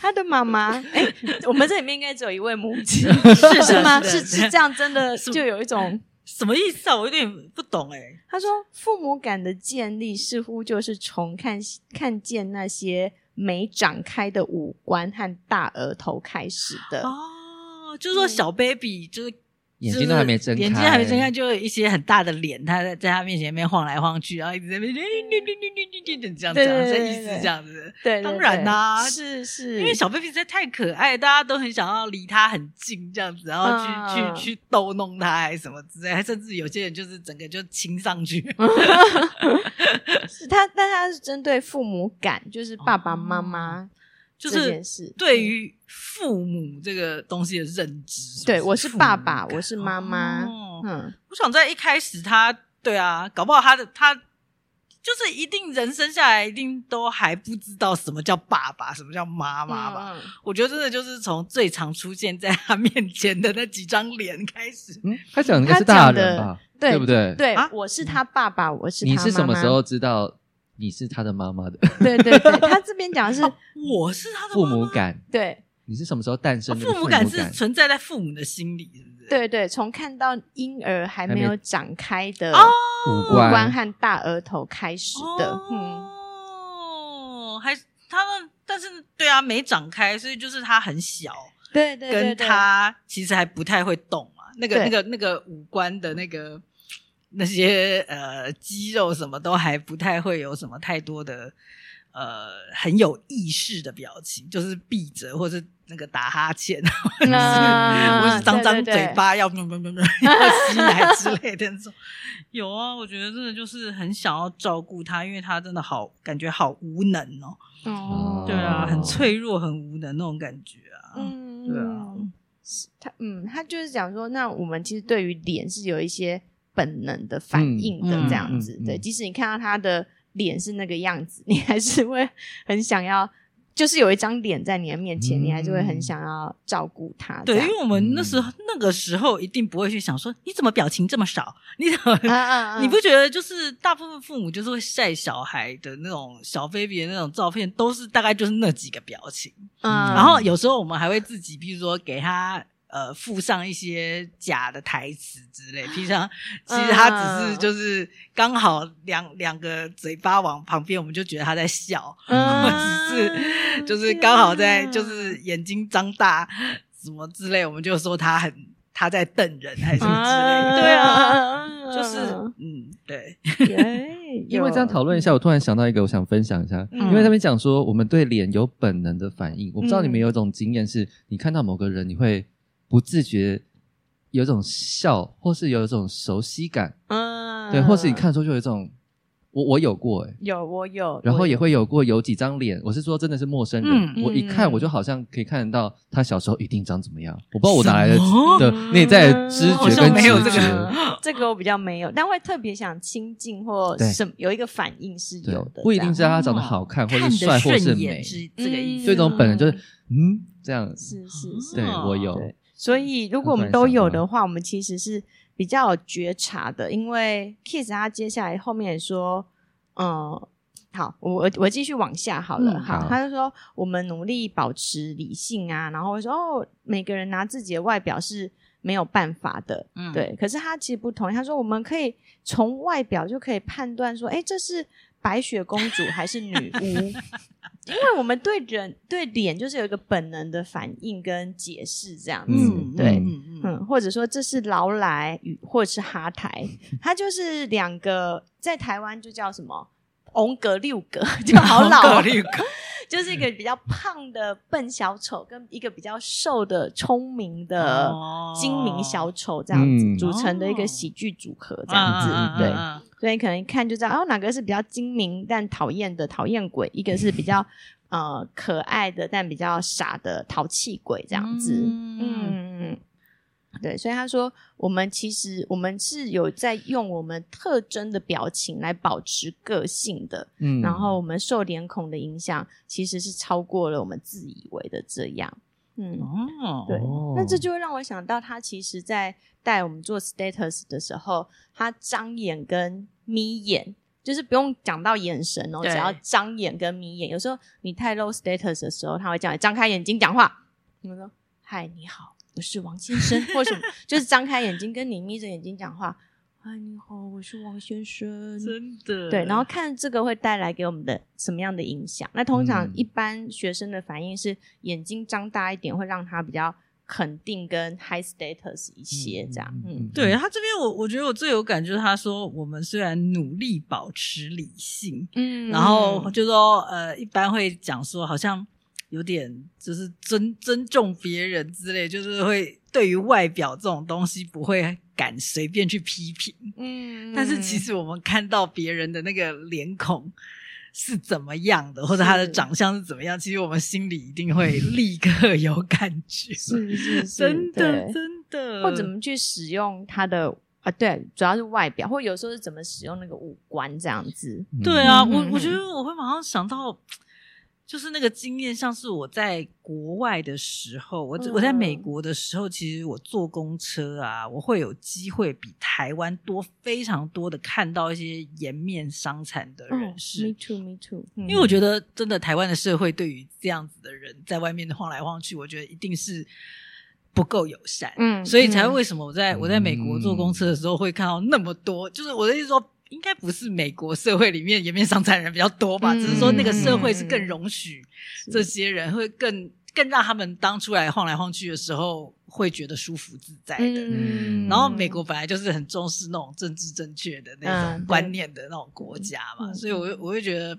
[0.00, 0.72] 他的妈妈。
[0.92, 1.14] 哎、欸，
[1.46, 4.02] 我们这里面应该只有一位母亲， 是是吗？
[4.02, 5.98] 是是，是这样，真的就有一种
[6.38, 6.96] 什么意思啊？
[6.96, 8.20] 我有点不懂哎、欸。
[8.28, 11.60] 他说，父母感的建立似乎就是从看
[11.92, 13.12] 看见那些。
[13.32, 19.32] 没长开的五官和大额头开始的哦，就是说小 baby 就是
[19.80, 25.00] 眼睛都还没睁开，眼睛还没睁开，就有一些很大的脸，他在在他面前面晃来晃去，然后一直在那边这
[26.42, 27.92] 样这样这样，意思这样子。
[28.02, 33.70] 对，当然啦，是是，因为小 baby 实在太可爱，大家都很想要离他很近这样子，然后
[34.14, 38.40] 去去去逗弄他，还是什么之类，甚至有些人就是整个就亲上去。
[40.28, 43.88] 是他，但他是针对父母感，就是爸爸妈妈。
[44.40, 44.80] 就是
[45.18, 50.46] 对于父母这个东西的认知，对，我是爸爸，我是妈妈。
[50.82, 52.50] 嗯，我想在一开始他，
[52.82, 60.16] 对啊，搞不好他的他就是一定人生下来一定都还不知道什么叫爸爸，什么叫妈妈吧。
[60.42, 64.98] 我觉得真的就是从最常出现在他面前的那几张脸开始。
[65.04, 66.58] 嗯，他讲的应该是大人吧？
[66.80, 67.34] 对不对？
[67.36, 69.22] 对，我是他爸爸，我是他妈妈。
[69.22, 70.34] 你是什么时候知道？
[70.80, 73.52] 你是他的妈妈的，对对对， 他这边讲的是、哦、
[73.92, 76.86] 我是他的父母感，对，你是什么时候诞生的？
[76.86, 79.28] 父母感是存在在父母的心里，是不是？
[79.28, 82.50] 对对，从看到婴儿还没有长开的
[83.06, 85.60] 五官和大额头开始的，哦、
[87.56, 87.76] 嗯，还
[88.08, 88.88] 他们，但是
[89.18, 91.30] 对啊，没长开，所以就是他很小，
[91.74, 96.58] 对对，对，对，跟他其实还不太会动嘛，那个那个那个五官的那个。
[97.30, 101.52] 那些呃肌肉什么都还不太会有什么太多的
[102.12, 111.92] 呃很有意识的表情，就是闭着或是那个打哈欠，或者是或是张张嘴巴要要吸奶之类的那种。
[112.50, 117.56] 有啊，我觉得真的就是很想要照顾他，因为他真的好感觉好无能哦。
[117.84, 121.14] 哦，对啊，很脆弱，很无能那种感觉啊。
[121.16, 122.06] 嗯，对啊，
[122.98, 126.42] 他嗯，他就是讲说，那我们其实对于脸是有一些。
[126.74, 132.28] 本能的反应的这样子，嗯嗯嗯、对，即使你看到他的脸是那个样子，你还是会
[132.64, 133.28] 很想要，
[133.74, 137.42] 就是有一张脸在你的面前，嗯、你还是会很想要照顾他。
[137.44, 141.54] 对，因为我们那时候、嗯、那个时候一定不会去想说，你怎么表情这么少？
[141.78, 142.12] 你怎么？
[142.30, 149.52] 啊啊啊你不觉得就是大部分父母就是会晒小孩的那种小 baby 的那种照片，都是大概就是那几个表情。
[149.82, 152.64] 嗯，然后有时候我们还会自己，比如说给他。
[152.92, 156.28] 呃，附上一些假的台词之类，平常
[156.66, 162.76] 其实他只是就是刚好两两个嘴巴往旁边，我们就觉得他在笑，嗯、或者
[163.08, 166.48] 是就是刚好在就是眼睛张大
[167.00, 168.52] 什么之类，我们就说他很
[168.92, 172.18] 他在瞪人还是什么之类的，对啊， 就是
[172.58, 173.38] 嗯，对，
[174.50, 182.44] 因为这样讨论一下，我突然想到一个，我想分享一下，嗯、因为他们讲说我们对脸有本能的反应，我不知道你们有一种经验，是你看到某个人，你会。
[182.90, 183.62] 不自觉
[184.32, 188.90] 有一种笑，或是有一种熟悉感，嗯，对，或是你看的时候就有一种，
[189.52, 198.18] 我我有过、欸，诶有我有，然后也会有过有几张脸，我是说真的是陌生人，嗯、我一看我就好像可以看得到他小时候一定长怎么样，我不知道我哪来的
[198.58, 198.70] 的？
[198.92, 209.72] 内在知觉跟直觉，这个，这个我比较没有，但会特别想亲近或什么有一个反应是有的，不一定知道他长得好看或是帅或是美，是这个意思，这种本能就是
[210.08, 212.40] 嗯这样，是是是，对我有。
[212.80, 215.22] 所以，如果我们都有的话，我们其实是
[215.54, 216.90] 比较有觉察的。
[216.90, 219.44] 因为 Kiss 他接下来后面也说，
[219.96, 220.48] 嗯，
[220.90, 230.34] 好，我我继续往下好了，嗯、好，他就说我们努力保持理性啊，然后会说哦，每个人拿自己的外表是没有办法的，嗯，对。
[230.40, 232.14] 可是他其实不同意，他说我们可以
[232.44, 234.86] 从外表就可以判断说，哎，这是
[235.20, 237.12] 白雪公主还是女巫。
[237.86, 246.66] 因为我们对人对脸就是有一个本能的反应跟解释这样子，嗯、对，嗯，嗯，或者说这是劳莱与或者是哈台，
[247.00, 249.88] 它就是两个在台湾就叫什么
[250.34, 252.64] 翁格六格，就好老，六格。
[253.08, 258.14] 就是一个比较胖的笨小丑跟一个比较瘦的聪明的
[258.54, 263.09] 精明小丑这样子、嗯、组成的一个喜剧组合这样子，嗯、对。
[263.20, 267.64] 所以可能一看就知道，哦，哪个是比较精明但讨厌的讨厌鬼，一个是比较
[268.08, 271.84] 呃可爱的但比较傻的淘气鬼，这样子。
[271.84, 272.18] 嗯
[272.80, 272.98] 嗯，
[273.82, 273.94] 对。
[273.96, 280.48] 所以他说，我们其实我们是有在用我们特征的表情来保持个性的。
[280.58, 285.58] 嗯，然后我们受脸孔的影响，其实是超过了我们自以为的这样。
[285.96, 286.98] 嗯哦，对，
[287.36, 297.28] 那这就会让我想到，他其实在带我们做 status 的时候，他张眼跟眯眼，就是不用讲到眼神哦，只要张眼跟眯眼。
[297.28, 300.66] 有时候你太 low status 的时候，他会叫你张开眼睛讲话。
[301.00, 301.30] 你们说
[301.62, 306.16] ：“嗨，你好，我是王先生。”或什么，就是张开眼睛跟你眯着眼睛讲话。
[306.62, 308.58] 嗨，你好，我是王先生。
[308.62, 312.28] 真的对，然后看这个会带来给我们的什么样的影响？
[312.34, 316.74] 那通常一般学生的反应是眼睛张大一点，会让他比较
[317.06, 319.82] 肯定跟 high status 一些这样。
[319.86, 328.66] 嗯，嗯对他这边我我觉得我最有感就是他说我们虽然努力保持理性，嗯，然后就说呃一般会讲说好像
[329.10, 334.98] 有点就是尊尊重别人之类，就是会对于外表这种东西不会。
[335.16, 340.32] 敢随便去批评，嗯， 但是其实我们看到别人的那个脸孔
[340.94, 350.90] 是怎么样的，或者他的长相是怎么样，其实我们心里一定会 立刻有感觉，是 是是，真的真的，或怎么去使用他的啊？
[350.92, 354.64] 对，主要是外表，或有时候是怎么使用那个五官这样子。
[354.82, 356.98] 对啊，我我觉得我会马上想到。
[357.90, 370.46] 就是那个经验，像是我在国外的时候，我我在美国的时候，其实我坐公车啊，我会有机会比台湾多非常多的看到一些颜面伤残的人士。
[370.46, 371.24] Me too, me too。
[371.34, 376.46] 因为我觉得真的台湾的社会对于这样子的人在外面晃来晃去，我觉得一定是
[377.34, 378.14] 不够友善。
[378.18, 382.92] 嗯，所以才会为什么我在我在美国坐公车的时候会看到那么多，就是我的意思说。
[383.10, 386.14] 应该不是美国社会里面颜面伤残人比较多吧？
[386.14, 388.02] 嗯、只是说那个社会是更容许
[388.50, 393.84] 这些人，会更更让他们当出来晃来晃去的时候会觉得舒服自在的。
[393.84, 400.78] 嗯、然后美国本来就是很重视那种政治正确的那种观念的那种国家嘛，嗯、所以我我会觉得，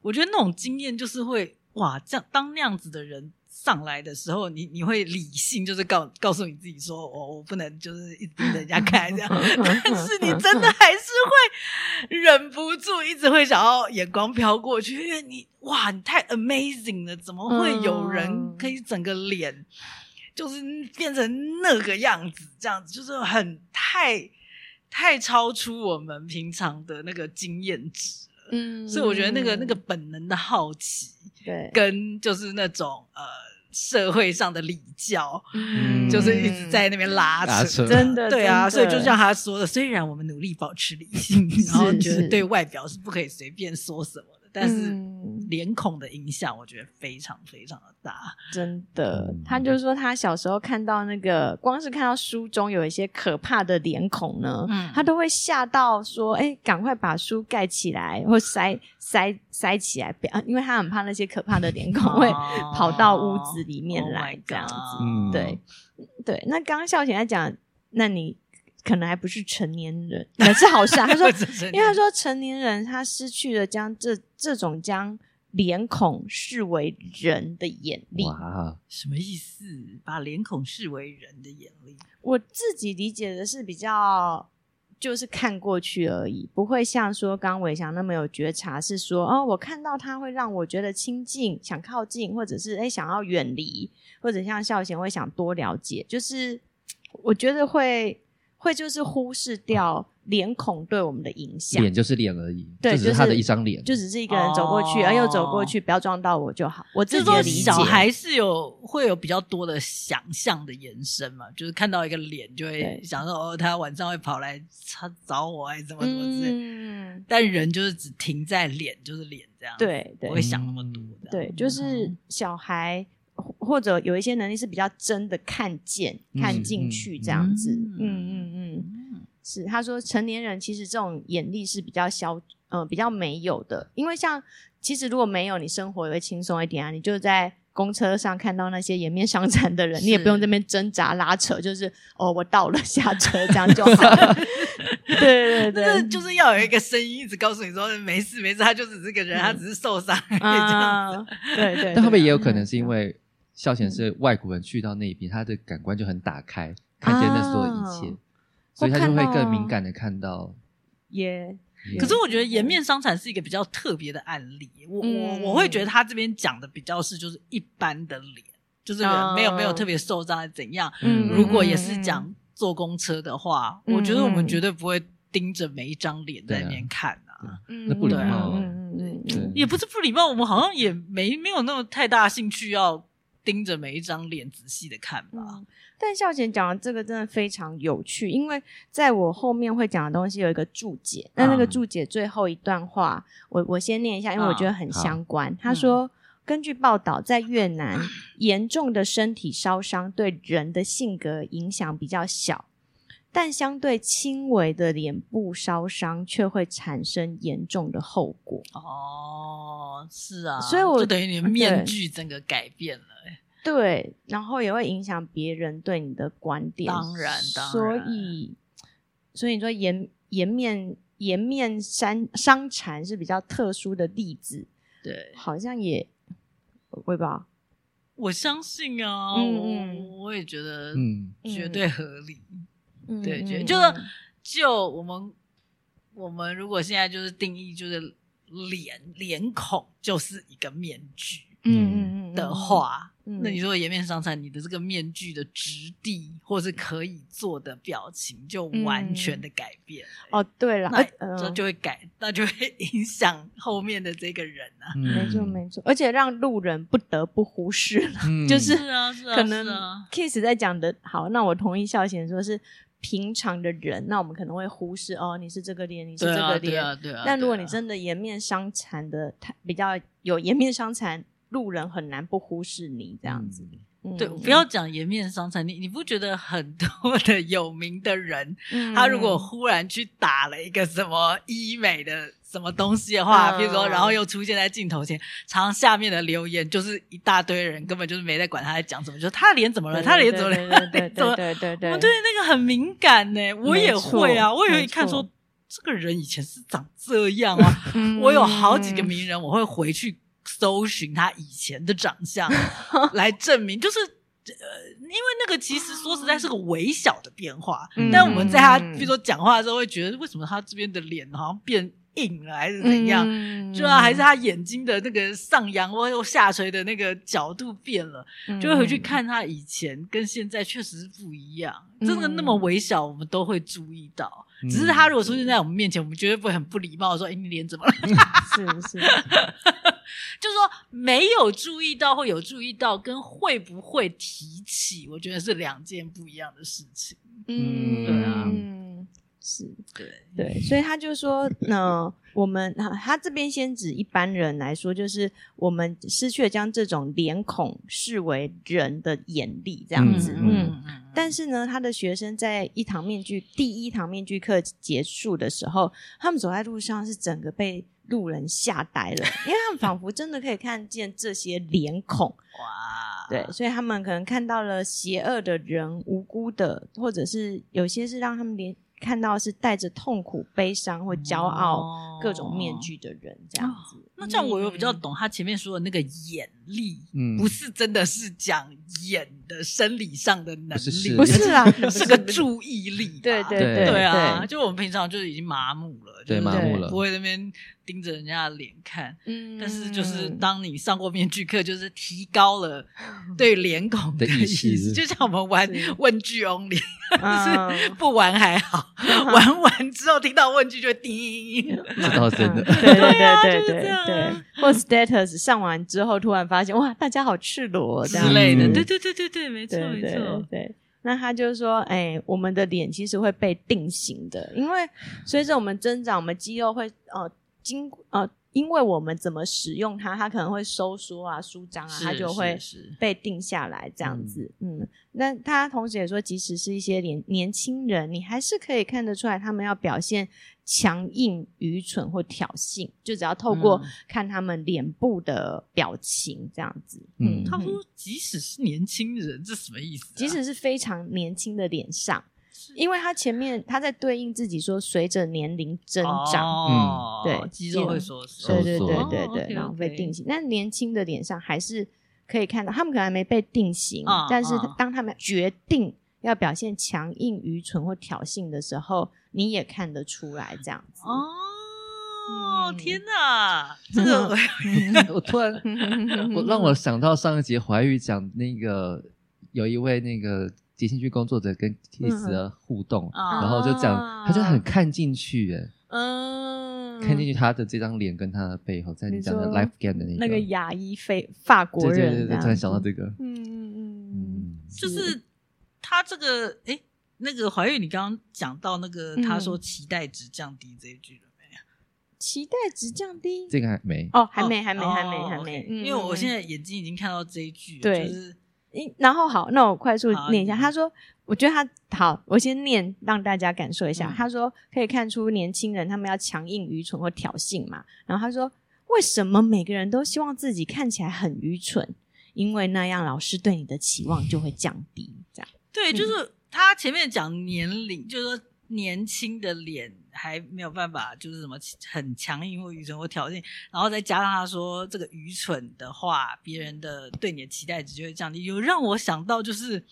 [0.00, 3.32] 我觉得那种经验就是会哇，这样当那样子的人。
[3.64, 9.28] 上来的时候，你你会理性，就是告告诉你自己说，我我不能就是一直盯着人家看这样，
[9.82, 19.64] 但是你真的还是会忍不住，一直会想要眼光飘过去，因为你哇，你太 amazing 了，怎么会有人可以整个脸
[20.34, 20.62] 就是
[20.94, 24.30] 变成那个样子，这样子就是很太
[24.90, 31.10] 太超出我们平常的那个经验值了，嗯，所以我觉得那个那个本能的好奇，
[31.44, 33.45] 对，跟就是那种呃。
[33.76, 37.86] 社会上的礼教，嗯，就是一直在那边拉扯，拉扯。
[37.86, 44.26] 真的，对啊，所以就像他说的，虽然我们努力保持理性， 然后觉得对外表是不可以随便说什么。
[44.58, 44.90] 但是
[45.50, 48.14] 脸孔的影响，我觉得非常非常的大，
[48.50, 49.34] 真的。
[49.44, 62.32] 他就是说，他小时候看到那个，光是看到书中有一些可怕的脸孔呢，嗯，他都会吓到说：“哎，赶快把书盖起来，或塞塞塞起来，不要，因为他很怕那些可怕的脸孔会
[62.72, 64.74] 跑到屋子里面来，这样子。
[64.74, 65.58] 哦”对
[66.24, 66.42] 对。
[66.48, 67.52] 那刚刚孝贤在讲，
[67.90, 68.38] 那你。
[68.86, 71.08] 可能还不是成年人，那是好事啊。
[71.08, 71.28] 他说，
[71.72, 75.18] 因为他说成年人他失去了将这这种将
[75.50, 78.24] 脸孔视为人的眼力。
[78.24, 79.64] 哇，什么意思？
[80.04, 81.96] 把脸孔视为人的眼力？
[82.20, 84.48] 我自己理解的是比较
[85.00, 96.60] 就是看过去而已，不会像说刚伟翔那么有觉察，是说哦，我看到他会让我觉得亲近，想靠近，或者是诶想要远离，或者像孝贤会想多了解，就是
[97.10, 98.22] 我觉得会。
[98.66, 106.84] 会就是忽视掉脸孔对我们的影响，脸就是脸而已，对，就只是他的一张脸，就只是一个人走过去，而、哦、又走过去，不要撞到我就好。
[106.92, 114.60] 我自己的理解，小孩是有会有比较多的想象的延伸嘛，就是看到一个脸就会想说，哦，他晚上会跑来
[114.92, 116.50] 他找我，还是怎么怎么之类。
[116.50, 121.30] 嗯，但人就是只停在脸，就是脸这样，对，对，不会想那么多的。
[121.30, 123.06] 对，就是小孩。
[123.58, 132.34] 或者有一些能力是比较真的看见、嗯、看进去这样子，嗯嗯嗯，嗯，是他说成年人其实这种眼力是比较消，
[132.68, 134.42] 嗯、呃，比较没有的，因为像
[134.80, 136.90] 其实如果没有，你生活也会轻松一点啊。
[136.92, 144.36] 你就在公车上看到那些颜面伤残的人，你也不用这边挣扎拉扯，就是哦，我到了下车这样就好 了。
[145.06, 151.32] 对对 对，就是要有一个声音一直告诉你说没事没事，他就只是个人，嗯、他只是受伤，这样子。
[151.56, 153.14] 对对，对， 但后面也有可能是因为。
[153.56, 158.14] 孝贤是外国人去到那边，他的感官就很打开，看见那所有一切，
[158.74, 160.54] 所以他就会更敏感的看到。
[161.08, 161.56] 耶，
[161.98, 164.70] 可是我觉得颜面伤残是一个比较特别的案例。
[164.86, 168.44] 我我我会觉得他这边讲的比较是就是一般的脸，
[168.84, 169.02] 就是
[169.34, 170.92] 没有没有特别受伤怎样。
[171.00, 175.02] 嗯，如果也是讲坐公车的话，我觉得我们绝对不会
[175.32, 177.56] 盯着每一张脸在那边看啊。
[177.88, 178.52] 那不礼貌。
[178.54, 183.06] 嗯嗯嗯，也不是不礼貌，我们好像也没没有那么太大兴趣要。
[183.46, 185.38] 盯着每一张脸仔细的看吧。
[185.40, 185.66] 嗯、
[185.96, 195.50] 但孝贤讲的这个真的非常有趣，因为在我后面会讲的东西有一个注解，那、嗯、那个注解最后一段话，我我先念一下，因为我觉得很相关。
[195.50, 196.02] 嗯、他说。
[196.02, 196.10] 嗯
[196.46, 198.00] 根据报道，在越南，
[198.38, 202.66] 严重的身体烧伤对人的性格影响比较小，
[203.36, 208.62] 但相对轻微的脸部烧伤却会产生严重的后果。
[208.72, 213.04] 哦，是啊，所以我就等于你的面具整个改变了。
[213.62, 216.90] 对，然后也会影响别人对你的观点。
[216.90, 217.98] 当然，当然。
[217.98, 218.54] 所以，
[219.34, 224.66] 所以你说颜颜面颜面伤伤残是比较特殊的例子。
[225.02, 226.08] 对，好像也。
[227.04, 227.46] 会吧，
[228.14, 232.66] 我相信啊，嗯我我也觉得，嗯，绝对合理，嗯，
[233.22, 233.94] 对，觉就是
[234.42, 235.32] 就我们
[236.14, 238.14] 我们如果现在就是定义就是
[238.70, 243.12] 脸脸孔就是一个面具，嗯嗯的话。
[243.28, 250.46] 那你说颜面伤残，你的这个面具的质地，或是可以做的表情，就完全的改变、欸嗯、哦。
[250.56, 254.94] 对了，那这就会改，呃、那就会影响后面的这个人啊。
[254.94, 258.76] 嗯、没错没错，而且让路人不得不忽视了，嗯、就是
[259.34, 259.66] 可能
[260.12, 261.28] Kiss 在讲的好。
[261.30, 262.60] 那我同意孝贤说是
[263.00, 266.72] 平常的人，那我们可能会忽视哦，你是这个脸，你是这个脸。
[266.72, 267.22] 对啊对啊。
[267.24, 271.24] 但如果你真的颜面伤残的，他比较有颜面伤残。
[271.50, 273.78] 路人很难不忽视你这样子，嗯、
[274.18, 290.56] 对，不要讲颜面伤残，你你不觉得很多的有名的人，嗯、他如果忽然去打了一个什么医美的什么东西的话，嗯、比如说，然后又出现在镜头前，常常下面的留言就是一大堆人根本就是没在管他在讲什么，就是他脸怎么了，他脸怎么了，
[290.90, 295.28] 对对对对对对，我 对那个很敏感呢，我也会啊，我也会看说
[295.68, 297.82] 这个人以前是长这样啊，
[298.22, 300.18] 我有好几个名人，我会回去。
[300.46, 302.50] 搜寻他以前的长相
[303.12, 313.26] 来证明，就是呃，因为那个其实说实在是个微小的变化，嗯、但我们在他比如说讲话的时候会觉得，为什么他这边的脸好像变硬了，还是怎样？
[313.28, 324.46] 嗯、就啊，还是他眼睛的那个上扬或下垂的那个角度变了，嗯、就会回去看他以前跟现在确实是不一样，真的、嗯、那么微小，我们都会注意到。
[324.62, 327.92] 嗯、只是他如果出现在我们面前，我们绝对不会很不礼貌的说：“哎，你脸怎么了？”
[328.54, 328.98] 是不是。
[330.40, 337.16] 就是说，没有注意到或有注意到，跟会不会提起，我觉得是两件不一样的事情。
[337.48, 339.06] 嗯，对啊，嗯，
[339.40, 350.34] 是，对对，所以他就说，呢，我们他这边先指一般人来说，就是我们失去了将这种脸孔视为人的眼力这样子。
[350.36, 357.84] 嗯，嗯，但是呢，他的学生在一堂面具第一堂面具课结束的时候，他们走在路上是整个被。
[358.08, 362.28] 路人吓呆了，因为他们仿佛真的可以看见这些脸孔。
[362.28, 363.26] 哇！
[363.28, 368.74] 对，所以他们可能看到了邪恶的人、无辜的，或者是有些是让他们连。
[368.98, 374.02] 看到是带着痛苦、悲伤或骄傲各种面具的人，这样子。
[374.16, 378.68] 那这样我又比较懂他前面说的那个眼力，嗯，不是真的是讲
[379.08, 383.20] 演的生理上的能力，不是啊，是个注意力。
[383.22, 387.52] 对对对对啊，就我们平常就是已经麻木了，对麻木了，不会那边
[387.84, 389.16] 盯着人家的脸看。
[389.26, 392.84] 嗯，但是就是当你上过面具课，就是提高了
[393.36, 398.94] 对脸孔的意识，就像我们玩问句 only，就 是不玩还好。
[399.32, 410.74] 玩完之后听到问句就会叮， 这倒真的，对对对对对对，或 status 上完之后突然发现哇，大家好赤裸这样之类的，对对对对对，没错没错，对。
[411.02, 414.88] 那他就说，哎，我们的脸其实会被定型的，因为
[415.24, 417.30] 随着我们增长，我们肌肉会呃
[417.62, 418.28] 经呃。
[418.56, 422.58] 因为我们怎么使用它，它可能会收缩啊、舒张啊，它就会
[422.98, 424.50] 被定下来这样子。
[424.60, 430.26] 嗯，嗯，那他同时也说，即使是一些年年轻人，你还是可以看得出来，他们要表现
[430.64, 433.78] 强硬、愚蠢或挑衅，就只要透过
[434.08, 436.98] 看他们脸部的表情这样子。
[437.18, 440.16] 嗯，他说，即使是年轻人，这什么意思啊？
[440.16, 442.24] 即使是非常年轻的脸上。
[442.74, 450.24] 因为他前面他在对应自己说，随着年龄增长，哦、嗯，对，肌肉会缩缩，对对对对对，然后被定型。
[450.28, 451.86] 那年轻的脸上还是
[452.26, 461.02] 可以看到，他们可能还没被定型，哦、但是当他们决定要表现强硬、愚蠢或挑衅的时候，你也看得出来这样子。
[461.04, 464.36] 哦，嗯、天哪，这个
[465.14, 465.52] 我突然
[466.34, 469.04] 我让我想到上一集怀玉讲那个
[469.52, 470.50] 有一位那个。
[470.76, 485.22] 即兴剧工作者跟 Kiss 的互动，嗯、然后就讲，啊、他就很看进去，哎，嗯，看进去他的这张脸跟他的背后，在你讲的 Life Game 的那个那个牙医非法国人，对对对，突然想到这个，嗯嗯嗯嗯，就是
[485.80, 486.78] 他这个哎，
[487.16, 491.60] 那个怀孕，你刚刚讲到那个他说期待值降低这一句了没有？
[492.18, 498.36] 期待值降低，这个还没哦，还没，还没，还没，还没，因为我现在眼睛已经看到这一句，对，就是。
[498.98, 500.56] 然后好，那我快速念一下。
[500.56, 500.90] 他说
[501.24, 504.08] ：“我觉得他好，我先念让大家感受一下。
[504.08, 508.50] 嗯”他说：“可以看出年轻人他们要强硬、愚蠢或挑衅嘛。”然后他说
[508.88, 511.94] ：“为什么每个人都希望自己看起来很愚蠢？
[512.34, 519.94] 因为那样老师对你的期望就会降低。”这样对，就是他前面讲年龄，嗯、就是说年轻的脸。
[520.18, 521.58] 还没有办法，就是什么
[521.92, 523.34] 很强硬或愚蠢或挑衅，
[523.70, 528.42] 然后再加上他说这个愚蠢的话，别人的对你的期待值就会降低。
[528.44, 529.84] 有让我想到就是。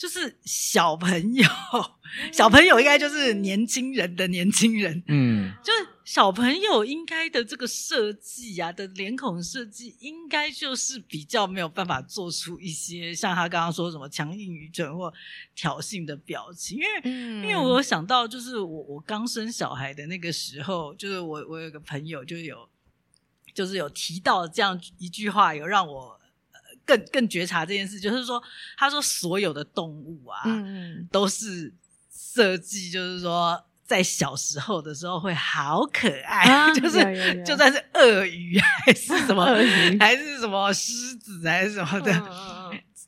[0.00, 1.44] 就是小朋友，
[2.32, 15.12] 小朋友应该就是年轻人的年轻人，嗯， 就是小朋友应该的这个设计啊的脸孔设计，应该就是比较没有办法做出一些像他刚刚说什么强硬、愚蠢或
[15.54, 22.70] 挑衅的表情，因为，嗯、因为我想到就是我我刚生小孩的那个时候，就是我我有个朋友就有，
[23.52, 26.18] 就是有提到这样一句话，有让我。
[26.90, 28.42] 更更觉察这件事，就是说，
[28.76, 31.72] 他说所有的动物啊，嗯、都是
[32.12, 39.44] 设计，就是说，在小时候的时候会好可爱，啊、 就是就算是鳄鱼还是什么，
[40.00, 42.12] 还是什么狮子还是什么的，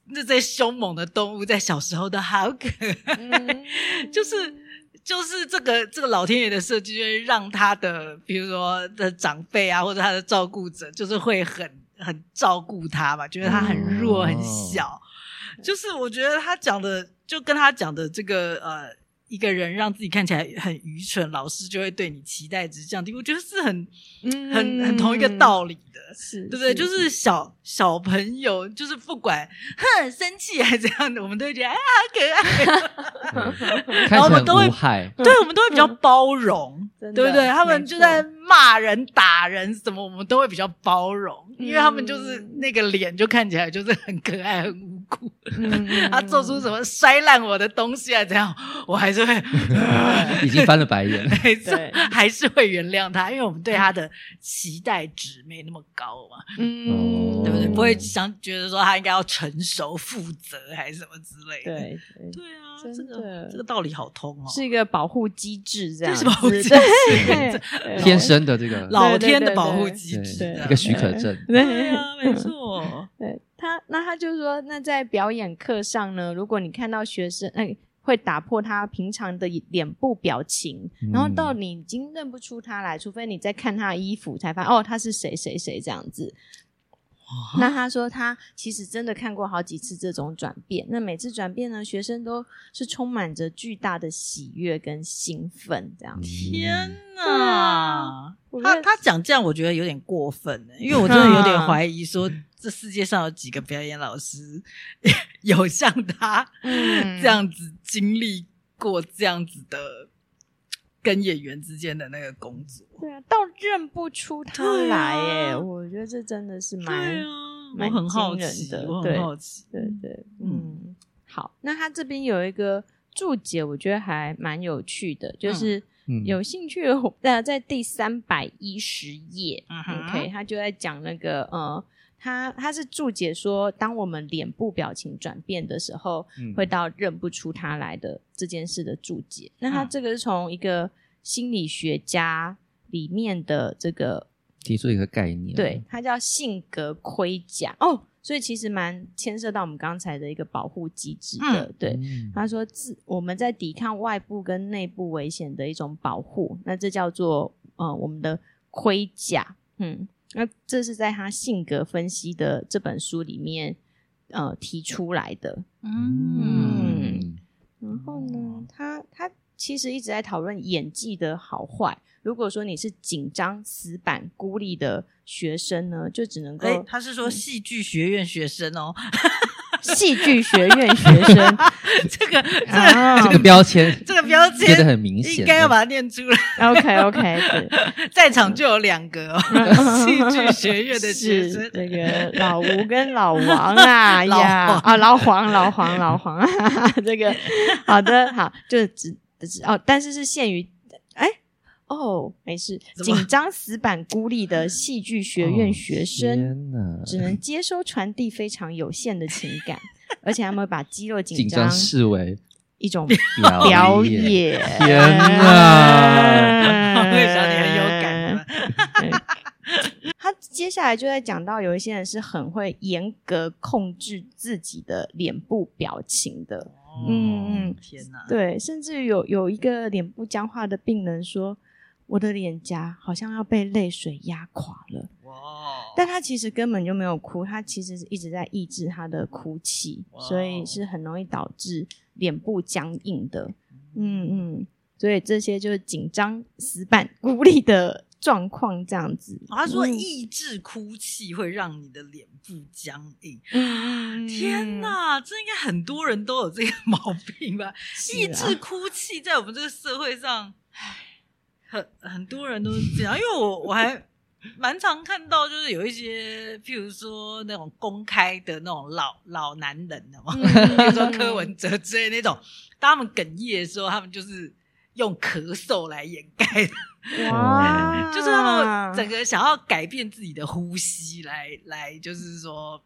[0.06, 2.68] 那、嗯、 这些凶猛的动物在小时候都好可
[3.06, 3.64] 爱，嗯、
[4.12, 4.54] 就是
[5.02, 11.68] 就是这个这个老天爷的设计，会让他的比如说的长辈啊，或者他的照顾者，就是会很。
[12.02, 15.00] 很照顾他吧，觉得他很弱很小，
[15.58, 18.88] 嗯、就是我觉得他讲的就跟他讲的这个呃，
[19.28, 23.86] 一个人让自己看起来很愚蠢，老师就会对你期待值降低，我觉得是很、
[24.22, 26.74] 嗯、很很同一个道理的，是对不对？
[26.74, 29.48] 就是小小朋友，就是不管
[29.78, 32.02] 哼生气还是怎样的，我们都会觉得哎呀好
[33.32, 33.40] 可
[33.88, 34.68] 爱， 然后我们都会
[35.16, 37.48] 对，我们都会比较包容， 嗯、对不对？
[37.48, 41.34] 他们就在骂人打人什么，我们都会比较包容。
[41.62, 45.30] 因为他们就是那个脸，就看起来就是很可爱、很无辜。
[45.58, 48.54] 嗯、 他做出什么摔烂我的东西啊，这样
[48.86, 49.34] 我还是会
[50.46, 51.76] 已经翻了白眼， 没错，
[52.10, 54.10] 还是会原谅他，因为我们对他的
[54.40, 57.61] 期待值没那么高嘛，嗯，对不对？
[57.72, 61.78] 不会想觉得说他应该要成熟、负责还是什么之类的。
[61.78, 67.60] 对对，对啊，这个这个道理好通哦，是一个保护机制，这样是保护机 制，
[67.98, 71.36] 天生的这个老天的保护机制，一个许可证。
[71.46, 73.08] 对啊，没 错。
[73.18, 86.34] 对他，那他就说，那在表演课上呢，如果你看到学生，哎，会打破他平常的脸部表情，嗯、然后到你已经认不出他来，除非你在看他的衣服才发现，哦，他是谁谁谁这样子。
[87.32, 96.20] 哇 那他说，他其实真的看过好几次这种转变，那每次转变呢，学生都是充满着巨大的喜悦跟兴奋，这样。
[96.20, 98.36] 天哪！
[98.62, 104.62] 他他讲这样，我觉得有点过分，因为我真的有点怀疑说，这世界上有几个表演老师
[105.42, 110.08] 有像他这样子经历过这样子的
[111.02, 112.86] 跟演员之间的那个工作。
[113.00, 115.56] 对啊，倒认不出他来耶！
[115.56, 117.22] 我觉得这真的是蛮
[117.76, 118.86] 蛮惊人的。
[118.88, 120.94] 我很好奇，对对，嗯，
[121.26, 122.84] 好，那他这边有一个
[123.14, 125.82] 注解，我觉得还蛮有趣的，就是。
[126.24, 131.82] 有兴趣的，呃，在第三百一十页，OK，他就在讲那个，呃，
[132.22, 139.50] 他他是注解说，当我们脸部表情转变的时候，嗯、会到认不出他来的这件事的注解。
[139.58, 140.88] 那他这个是从一个
[141.24, 142.56] 心理学家
[142.90, 144.28] 里面的这个
[144.60, 148.04] 提出一个概念，对，他叫性格盔甲哦。
[148.24, 151.98] 所以其实蛮牵涉到我们刚才的一个保护机制的，嗯、对。
[152.32, 158.38] 他说自我们在抵抗外部跟内部危险的一种保护，那这叫做呃我们的
[158.70, 163.76] 盔甲，嗯，那这是在他性格分析的这本书里面
[164.30, 167.38] 呃提出来的，嗯，嗯。
[167.80, 171.98] 然后呢，他他其实一直在讨论演技的好坏。
[172.22, 176.82] 如果说你是紧张、死板、孤立的学生呢，就只能够、欸……
[176.86, 178.94] 他是说戏剧学院学生哦，
[179.82, 181.58] 戏剧学院学生
[182.08, 182.40] 这个
[183.24, 186.68] 这个标签， 这个标签很明显，应该要把它念出来。
[186.70, 187.68] OK OK，
[188.14, 194.80] 在场就有两个哦，戏剧学院的学生，那个老吴跟老王啊， 呀。
[194.82, 196.38] 啊，老黄、老黄、老黄。
[196.38, 197.34] 啊， 这个
[197.84, 200.68] 好的好，就只只哦，但是是限于
[201.14, 201.28] 哎。
[201.88, 209.78] 哦，没事，紧张、死板、孤立的戏剧学院学生，哦、只能接收传递非常有限的情感，
[210.22, 212.38] 而且他们会把肌肉紧张视为
[212.82, 214.60] 一种表演。
[214.78, 218.36] 天哪，我也想你很有感。
[220.18, 226.58] 他接下来就在讲到，有一些人是很会严格控制自己的脸部表情的。
[226.58, 231.56] 哦、嗯嗯，天哪，对，甚至有有一个脸部僵化的病人说。
[232.06, 235.32] 我的脸颊好像要被泪水压垮了，哇！
[235.96, 243.52] 但他其实根本就没有哭，他其实是一直在抑制他的哭泣，所以是很容易导致脸部僵硬的。
[243.94, 244.66] 嗯嗯，
[244.98, 249.40] 所以这些就是紧张、死板、孤立的状况，这样子。
[249.48, 253.40] 他说，抑制哭泣会让你的脸部僵硬。
[253.52, 256.98] 嗯，天哪，这应该很多人都有这个 毛
[257.38, 257.74] 病吧？
[258.14, 261.08] 抑制哭泣在我们这个社会上，唉。
[261.72, 264.06] 很很多人都是这样，因为我我还
[264.58, 270.34] 蛮常看到，就是有一些，譬如说那种公开的那种老老男人的嘛，
[270.76, 272.38] 比如说柯文哲之类的那种，
[272.78, 274.52] 当他们哽咽的时候，他们就是
[274.94, 282.82] 用咳嗽来掩盖的，哇， 就是他们整个想要改变自己的呼吸来，来来就是说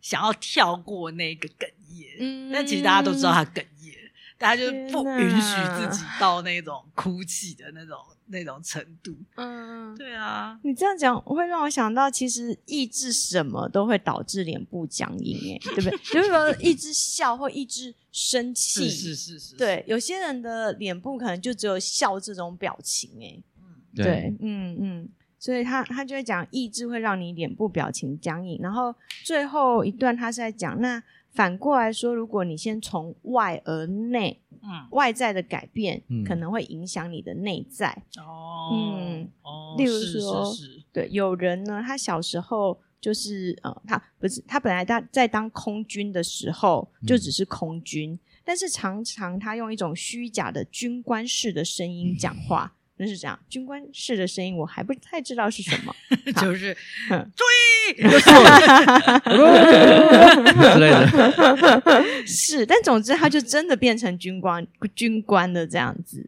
[0.00, 4.03] 想要跳过那个哽咽，嗯，但其实大家都知道他哽咽。
[4.36, 9.16] 大家就不允许自己到那种哭泣的那种那种程度。
[9.36, 15.98] 嗯，对啊，你这样讲会让我想到，其实抑制什么都会导致脸部僵硬，哎，对不对？
[15.98, 19.56] 比 如说抑制笑或抑制生气，是是是是。
[19.56, 23.64] 对，有些人的脸部可能就只有笑这种表情，哎，嗯，
[23.94, 25.08] 对，嗯嗯，
[25.38, 31.02] 所以他他就会讲抑制会让你脸部表情僵硬，然后最后一段他是在讲那。
[31.34, 37.90] 反过来说，如果你先从外而内，嗯，外在的改变可能会影响你的内在。
[38.18, 52.72] 哦，嗯，哦，例如说，是是是对，有人呢，他小时候就是呃，他不是他本来他在当空军的时候就只是空军，嗯，但是常常他用一种虚假的军官式的声音讲 话。
[52.76, 55.92] 嗯那是这样，军官式的声音我还不太知道是什么，
[56.40, 56.72] 就是
[57.34, 57.44] 注
[57.92, 58.08] 意，之
[60.78, 64.64] 类的，是，但总之他就真的变成军官，
[64.94, 66.24] 军官的这样子，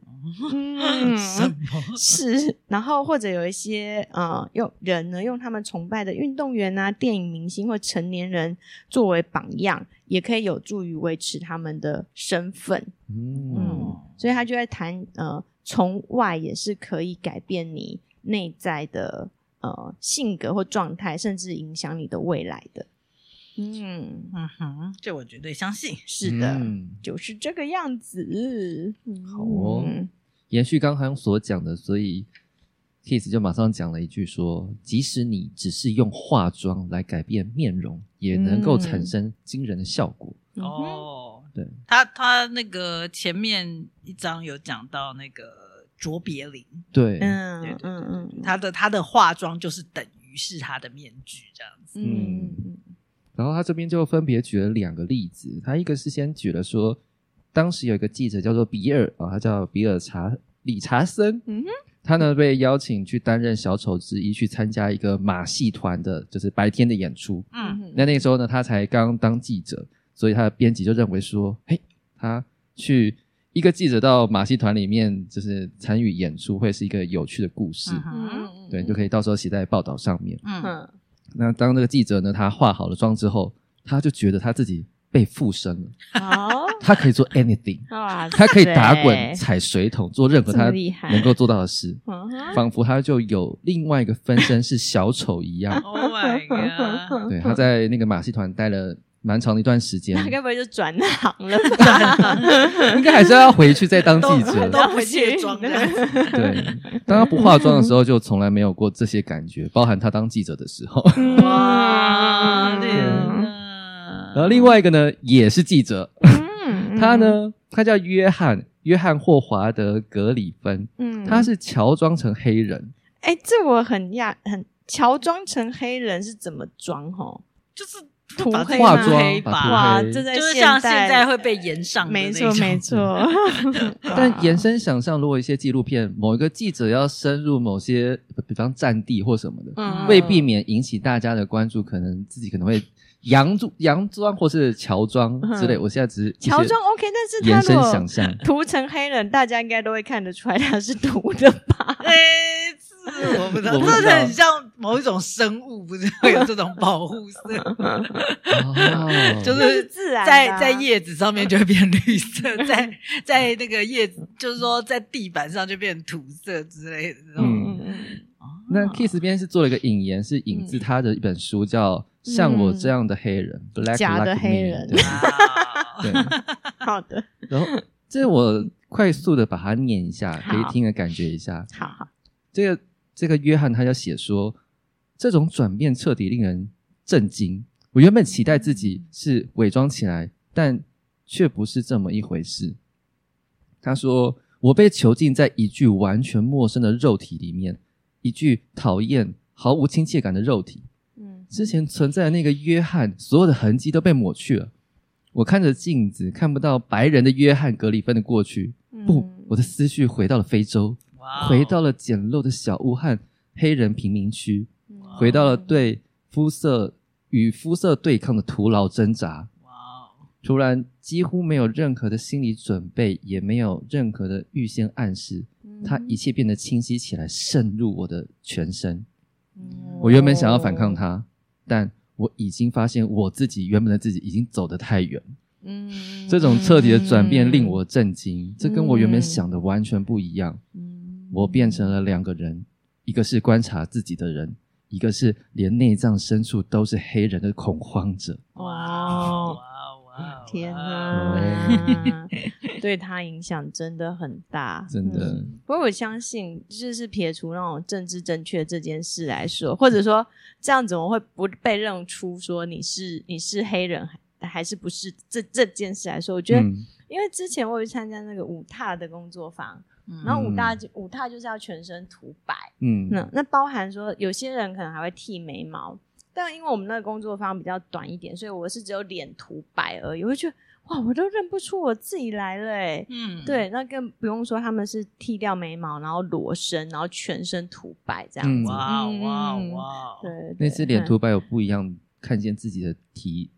[0.52, 1.54] 嗯， 什么？
[1.96, 8.56] 是，然后或者有一些呃，用人呢，用他们崇拜的运动员啊、电影明星或成年人
[8.90, 15.44] 作为榜样，也可以有助于维持他们的身份，嗯，嗯，所以他就在谈呃。
[15.68, 19.28] 从外也是可以改变你内在的
[19.60, 22.86] 呃性格或状态，甚至影响你的未来的。
[23.56, 25.96] 嗯嗯哼，这我绝对相信。
[26.06, 28.94] 是的，嗯、就是这个样子。
[29.24, 30.08] 好哦，嗯、
[30.50, 32.24] 延续刚刚所讲的，所以
[33.04, 40.32] Keith 就马上讲了一句说：即使你只是用化妆来改变面容，也能够产生惊人的效果。
[40.54, 41.15] 嗯、哦。
[41.56, 41.66] 对。
[41.86, 52.76] 他，他那个前面一章有讲到那个卓别林，对，嗯嗯嗯，他的他的化妆就是等于是他的面具这样子，嗯，
[53.34, 57.00] 然后他这边就分别举了两个例子，他一个是先举了说，
[57.54, 61.68] 当时有一个记者叫做比尔啊、哦，他叫比尔查理查森，嗯哼，
[62.02, 69.86] 他呢被邀请去担任小丑之一，去参加一个马戏团的，就是白天的演出，嗯哼，那那个时候呢，他才刚当记者。
[70.16, 71.78] 所以他的编辑就认为说，嘿，
[72.16, 72.42] 他
[72.74, 73.14] 去
[73.52, 80.38] 一个记者到马戏团里面，就是参与演出，会是一个有趣的故事，嗯、对，就可以到时候写在报道上面。
[80.42, 80.88] 嗯，
[81.34, 83.52] 那当这个记者呢，他化好了妆之后，
[83.84, 85.88] 他就觉得他自己被附身了，
[86.20, 87.80] 哦，他可以做 anything，
[88.32, 90.70] 他可以打滚、踩水桶，做任何他
[91.10, 91.94] 能够做到的事，
[92.54, 95.78] 仿佛他就有另外一个分身是小丑一样。
[95.84, 97.28] Oh my god！
[97.28, 98.96] 对，他在那个马戏团待了。
[99.26, 102.38] 蛮长的一段时间， 他该不会就转行了吧？
[102.96, 106.06] 应该还是要回去再当记者， 都不卸妆这样子。
[106.30, 106.64] 对，
[107.04, 111.02] 当他不化妆的时候，就从来没有过这些感觉，包含他当记者的时候。
[111.42, 112.94] 哇，天
[113.42, 114.32] 哪！
[114.36, 116.08] 然后另外一个呢，也是记者，
[117.00, 122.92] 他呢，他叫约翰约翰霍华德格里芬，嗯，他是乔装成黑人。
[123.22, 127.10] 哎，这我很讶，很乔装成黑人是怎么装？
[127.10, 127.40] 哈，
[127.74, 127.96] 就是。
[128.36, 133.18] 涂黑化妆，哇，这在就是像现在会被延上的没错没错。
[134.02, 142.82] 但延伸想象，如果一些纪录片某一个记者要深入某些，比方战地或什么的，嗯、为避免引起大家的关注，可能自己可能会
[143.24, 145.74] 佯装、佯装或是乔装之类。
[145.74, 151.96] 嗯、我现在只是乔装 OK，但是延伸想象，涂成黑人，大家应该都会看得出来他是涂的吧？
[152.04, 152.14] 哎，
[153.16, 154.46] 是我不知道，这是很像
[154.76, 157.40] 某一种生物，不是会有这种保护色？
[157.78, 162.90] 哦，就是自然在在叶子上面就会变绿色， 在
[163.24, 167.20] 在那个叶子，就是说在地板上就变土色之类的。
[168.70, 171.98] 那 Kiss 边是做了一个引言，是引自他的一本书，叫
[172.34, 173.96] 《像我这样的黑人》（Black Like Me）。
[173.96, 174.88] 假的黑人。
[174.88, 176.12] 对。
[176.78, 177.24] 好的。
[177.48, 177.66] 然后，
[178.08, 178.64] 这我。
[178.88, 181.66] 快速的把它念一下，可以听的感觉一下。
[181.76, 182.08] 好好，
[182.52, 182.80] 这个
[183.16, 184.54] 这个约翰他要写说，
[185.16, 186.68] 这种转变彻底令人
[187.04, 187.64] 震惊。
[187.92, 190.78] 我原本期待自己是伪装起来，但
[191.24, 192.74] 却不是这么一回事。
[193.80, 197.78] 他说，我被囚禁在一具完全陌生的肉体里面，
[198.20, 200.82] 一具讨厌、毫无亲切感的肉体。
[201.16, 204.70] 嗯，之前存在的那个约翰，所有的痕迹都被抹去了。
[205.32, 208.74] 我看着镜子，看不到白人的约翰·格里芬的过去。
[208.92, 210.96] 嗯、不，我的思绪回到了非洲，哇
[211.48, 213.18] 回到了简陋的小屋和
[213.54, 214.66] 黑人贫民区，
[215.18, 216.00] 回到了对
[216.30, 216.94] 肤色
[217.30, 219.48] 与肤色对抗的徒劳挣扎。
[219.62, 219.70] 哇
[220.42, 225.44] 突然，几乎没有任何的心理准备，也没有任何的预先暗示，
[225.84, 229.04] 它一切变得清晰起来，渗入我的全身。
[229.56, 229.64] 嗯、
[230.02, 231.24] 我原本想要反抗它，
[231.66, 231.90] 但。
[232.18, 235.22] 我已经发现我自己原本的自己已经走得太远，
[235.64, 240.95] 嗯，这种彻底的转变令我震惊，嗯、这跟我原本想的完全不一样，嗯，
[241.32, 242.64] 我变成了两个人，
[243.04, 244.56] 一个是观察自己的人，
[244.88, 249.58] 一个是连内脏深处都是黑人的恐慌者，哇哦。
[250.48, 252.26] 天呐，
[252.80, 255.44] 对他影响真的很大， 真的。
[255.66, 260.26] 不过我相信，就是撇除那种政治正确这件事来说，或者说
[260.58, 264.08] 这样怎么会不被认出说你是你是黑人
[264.40, 266.62] 还是不是这这件事来说，我觉得，
[267.08, 269.84] 因为之前我有去参加那个舞踏的工作坊，
[270.24, 275.98] 然后五大五大就是要全身涂白，嗯，那那包含说有些人可能还会剃眉毛。
[276.32, 280.22] 但因为我们那个工作方比较短一点，所以我是只有脸涂白而已。
[280.22, 280.56] 我就觉得
[280.88, 283.06] 哇，我都认不出我自己来了哎。
[283.08, 288.70] 嗯，对，那更不用说他们是剃掉眉毛，然后裸身，然后全身涂白这样子。
[288.70, 290.18] 哇哇哇！
[290.20, 293.50] 对，那次脸涂白有不一样，看见自己的体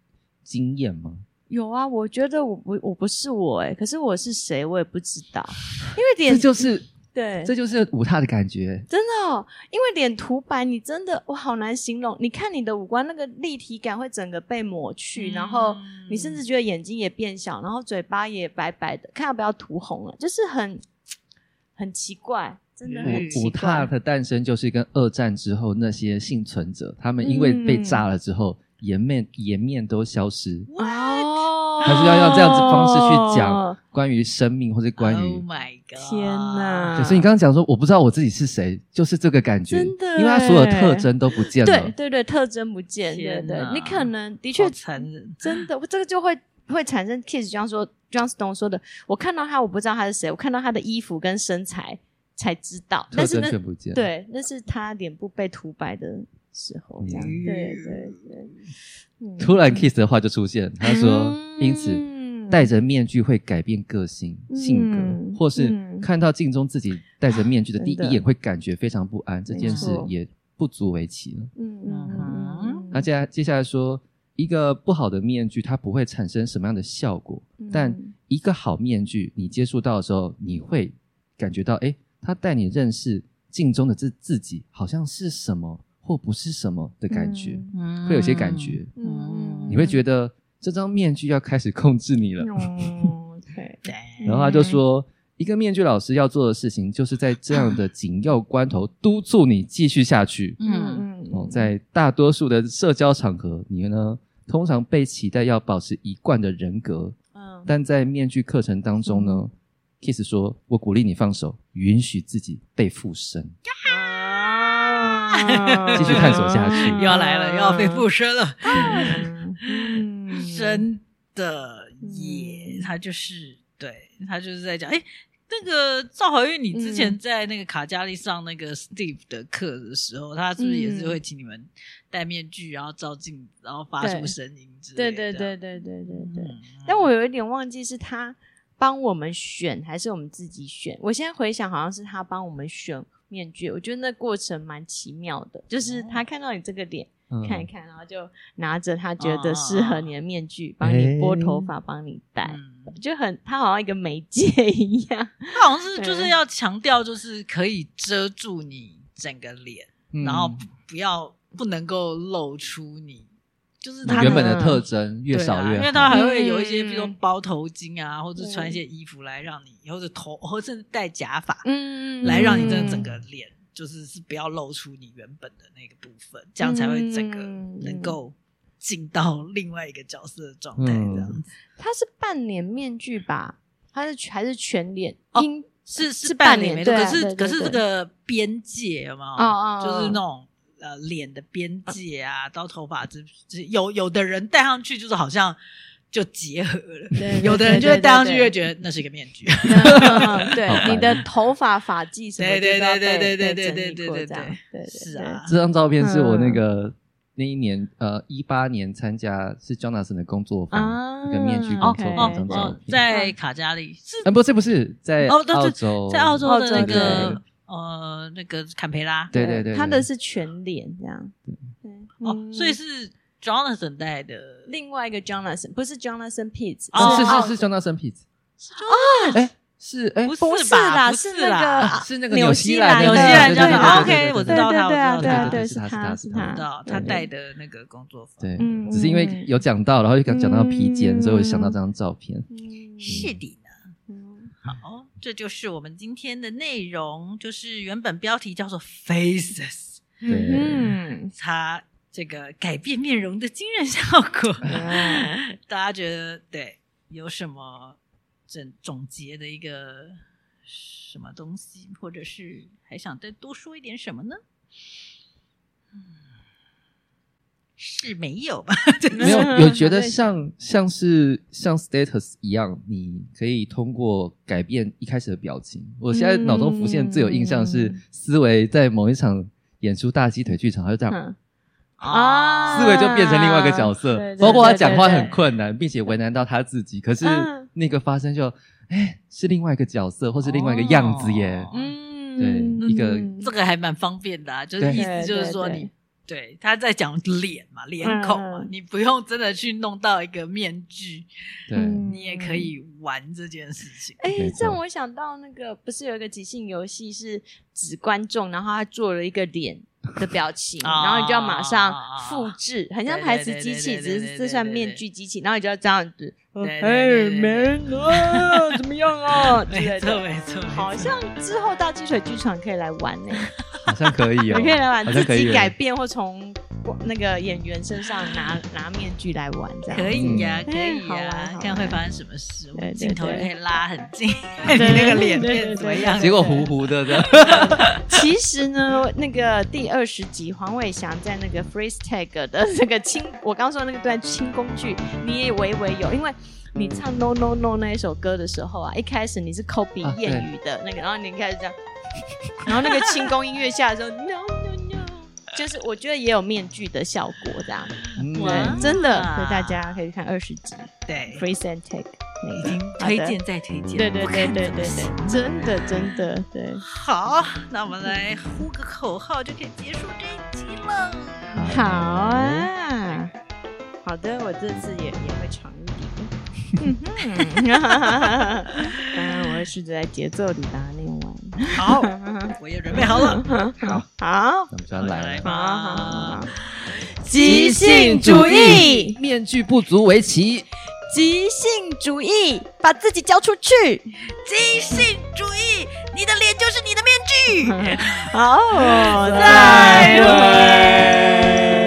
[0.44, 1.18] 经验吗？
[1.48, 5.44] 有啊，我觉得我不我不是我欸，可是我是谁我也不知道，
[5.90, 6.82] 因为脸这就是。
[7.14, 9.44] 对，这就是舞踏的感觉，真的哦。
[9.72, 12.16] 因为脸涂白，你真的我好难形容。
[12.20, 15.74] 你看你的五官那个立体感会整个被抹去，嗯、然后
[16.10, 19.10] 你甚至觉得眼睛也变小，然后嘴巴也白白的。
[19.12, 20.78] 看要不要涂红了，就是很
[21.74, 23.48] 很奇怪，真的很奇怪。
[23.48, 30.64] 舞踏的诞生就是跟二战之后那些幸存者，他们因为被炸了之后，颜、嗯、面颜面都消失。
[30.76, 35.34] 哦，还是要用这样子方式去讲关于生命或者关于。
[35.34, 37.02] Oh my 天呐！
[37.02, 41.72] 所以你刚刚讲说，我不知道我自己是谁，就是这个感觉，真的，因为他所有特征都不见了。
[41.72, 51.98] 对对对，特征不见，对对，你可能的确残忍，真的，这个就会会产生 Kiss，就像说 John Stone 说的，我看到他，我不知道他是谁，我看到他的衣服跟身材
[52.36, 53.94] 才知道，特征却不见。
[53.94, 56.18] 对，那是他脸部被涂白的
[56.52, 59.36] 时候，这样，对对对。
[59.38, 62.18] 突然 Kiss 的话就出现，他说，因此。
[62.50, 70.26] 戴着面具会改变个性、性格，嗯、或是看到镜中自己戴着面具的第一眼会感觉非常不安，啊、这件事也
[70.56, 71.46] 不足为奇了。
[71.58, 72.88] 嗯嗯。
[72.90, 74.00] 那接下接下来说，
[74.34, 77.94] 一个不好的面具它不会产生什么样的效果，嗯、但
[78.28, 80.90] 一个好面具你接触到的时候，你会
[81.36, 85.78] 感觉到，哎，他带你认识镜中的自自己，好像是什么
[86.08, 90.32] 或不是什么的感觉，嗯、会有些感觉，嗯，你会觉得。
[90.60, 92.42] 这张面具要开始控制你了。
[92.52, 93.78] 哦， 对。
[94.26, 95.06] 然后他就说，
[95.36, 100.56] 一个面具老师要做的事情，就是在这样的紧要关头督促你继续下去。
[100.58, 101.28] 嗯嗯。
[101.30, 107.14] 哦，在大多数的社交场合，你呢通常被期待要保持一贯的人格。
[107.34, 107.62] 嗯。
[107.64, 109.48] 但在面具课程当中呢
[110.00, 113.48] ，Kiss 说：“我鼓励你放手，允许自己被附身。”
[113.94, 113.97] 啊！
[115.96, 116.88] 继续探索下去。
[116.98, 118.56] 又要来了，又要被附身了。
[118.62, 119.56] 嗯。
[120.56, 121.00] 真
[121.34, 125.02] 的耶，他就是对他就是在讲，哎，
[125.50, 131.64] 那个赵怀玉，你之前在那个卡加利上那个 Steve 的课的时候，他是不是也是会请你们
[132.10, 135.16] 戴面具，然后照镜子，然后发出声音之类的？
[135.16, 136.44] 对对对对对对对。
[136.86, 138.34] 但我有一点忘记是他
[138.76, 140.96] 帮我们选还是我们自己选？
[141.00, 143.70] 我现在回想，好像是他帮我们选面具。
[143.70, 147.08] 我觉得那过程蛮奇妙的，就是他看到你这个脸。
[147.46, 152.58] 看一看，然后就拿着他觉得适合你的面具，帮你拨头发，帮你戴，
[153.02, 155.28] 就很他好像一个媒介一样。
[155.38, 159.86] 他好像是就是要强调，就是可以遮住你整个脸，
[160.24, 160.50] 然后
[160.86, 163.26] 不要不能够露出你。
[163.80, 177.36] 就是他原本的特征越少越好，因为他还会有一些，比如说包头巾啊，或者穿一些衣服来让你，或者头，或者戴假发，嗯，来让你的整个脸就是是不要露出你原本的那个部分，这样才会整个
[177.84, 178.34] 能够
[178.78, 180.92] 进到另外一个角色的状态。
[180.92, 181.40] 这样子，
[181.76, 183.60] 他是半脸面具吧？
[183.92, 185.16] 他是还是全脸？
[185.40, 189.28] 应是是半脸，可是可是这个边界有没有？
[189.28, 190.44] 哦哦，就是那种。
[190.80, 193.18] 呃，脸的边界啊，到头发这
[193.48, 195.54] 这有有的人戴上去就是好像
[196.10, 199.44] 就结合了，对，有的人就会戴上去会觉得那是一个面具。
[200.54, 205.44] 对，你的头发发髻什么的，对对对对对对对对对对对，是啊。
[205.48, 206.92] 这张照片是我那个
[207.34, 214.16] 那一年呃一八年参加是 Jonathan 的工作坊，一个面具工作坊，在卡加利是？
[214.24, 217.42] 啊，不是不是在澳洲，在澳洲的那个。
[217.68, 221.30] 呃，那个坎培拉，对对对，他的是全脸这样，
[221.82, 221.92] 对。
[222.20, 223.10] 哦，所以是
[223.42, 224.34] Jonathan 带的，
[224.68, 228.22] 另外一个 Jonathan 不是 Jonathan Pitts，是是是 Jonathan Pitts，
[228.80, 231.12] 哦，哎，是哎，不是吧？
[231.12, 238.56] 是那个是那个纽西兰纽西兰叫的，OK，我知道他，我知道他，对是他是他是他，知道他带的那个工作服，对，
[238.90, 242.42] 只是因为有讲到，然后又讲讲到披肩，所以我想到这张照片，
[242.98, 243.57] 是的。
[244.74, 254.52] 好，这就是我们今天的内容，就是原本标题叫做 Faces，嗯，它这个改变面容的惊人效果，
[255.68, 257.96] 大家觉得对有什么
[258.46, 260.10] 总总结的一个
[260.64, 264.36] 什么东西，或者是还想再多说一点什么呢？
[267.80, 268.74] 是没有吧？
[269.16, 275.86] 没有， 有觉得像像是像 status 一样，你可以通过改变一开始的表情。
[276.00, 279.44] 我现在脑中浮现最有印象是思维在某一场
[279.78, 281.36] 演出大鸡腿剧场，他就这样
[281.94, 287.00] 啊，思维就变成另外一个角色，包括他讲话很困难，并且为难到他自己。
[287.00, 287.24] 可是
[287.74, 288.52] 那个发生就
[288.88, 291.64] 哎，是另外一个角色，或是另外一个样子耶。
[291.74, 295.88] 嗯，对，一个这个还蛮方便的，就是意思就是说你。
[296.28, 301.24] 对，他在讲脸嘛，脸孔嘛，嗯、你不用真的去弄到一个面具，
[301.70, 304.14] 对，你也可以玩这件事情。
[304.20, 309.80] 哎、嗯，这让我想到那个，不是有一个即兴游戏是指观众，然后他做了一个脸
[310.16, 311.94] 的表情，然后你就要马上
[312.28, 316.34] 复制，很像台词机器，只是这算面具机器，然后你就要这样子。
[316.54, 319.64] 哎，man 啊，怎么样啊？
[319.70, 323.32] 没错没错，好像之后到积水剧场可以来玩呢，
[323.88, 326.52] 好像可以哦，你可以来玩，自己改变或从
[327.04, 329.96] 那个演员身上拿拿面具来玩，这样。
[330.00, 334.28] 可以呀，可以呀，看会发生什么事，镜头也可以拉很近，
[334.68, 336.18] 你那个脸变怎么样？
[336.20, 337.22] 结果糊糊的这样。
[338.08, 344.94] 其实呢，那个第二十集黄伟翔在那个 freeze tag 的那个轻，我刚说那个段轻工具，
[345.26, 346.32] 你也微微有，因为。
[346.74, 351.72] 你唱 No No No 那一首歌的时候啊，一开始你是 copy 谚语的那个，然后你开始这样，
[352.66, 355.04] 然后那个轻功音乐下的时候 No No No，
[355.56, 357.86] 就是我觉得也有面具的效果这样，
[358.34, 360.74] 对，真的，所以大家可以看二十集，
[361.06, 362.10] 对，Freeze and Take，
[362.48, 366.74] 已经推荐再推荐，对对对对对对，真的真的对。
[366.78, 371.10] 好，那我们来呼个口号就可以结束这一集了。
[371.74, 373.30] 好啊，
[374.04, 376.07] 好的，我这次也也会长一点。
[376.82, 377.64] 嗯哼，
[379.16, 381.18] 当然我会试着在节奏里把它念完。
[381.76, 382.02] 好，
[382.60, 383.42] 我也准备好了。
[383.80, 385.50] 好，好，那我们来吧。
[385.50, 386.40] 好好好，
[387.24, 390.64] 即兴主义，面具不足为奇。
[391.14, 393.96] 即兴主义，把自己交出去。
[394.46, 397.96] 即兴主义，你的脸就是你的面具。
[398.30, 401.77] 好，再会。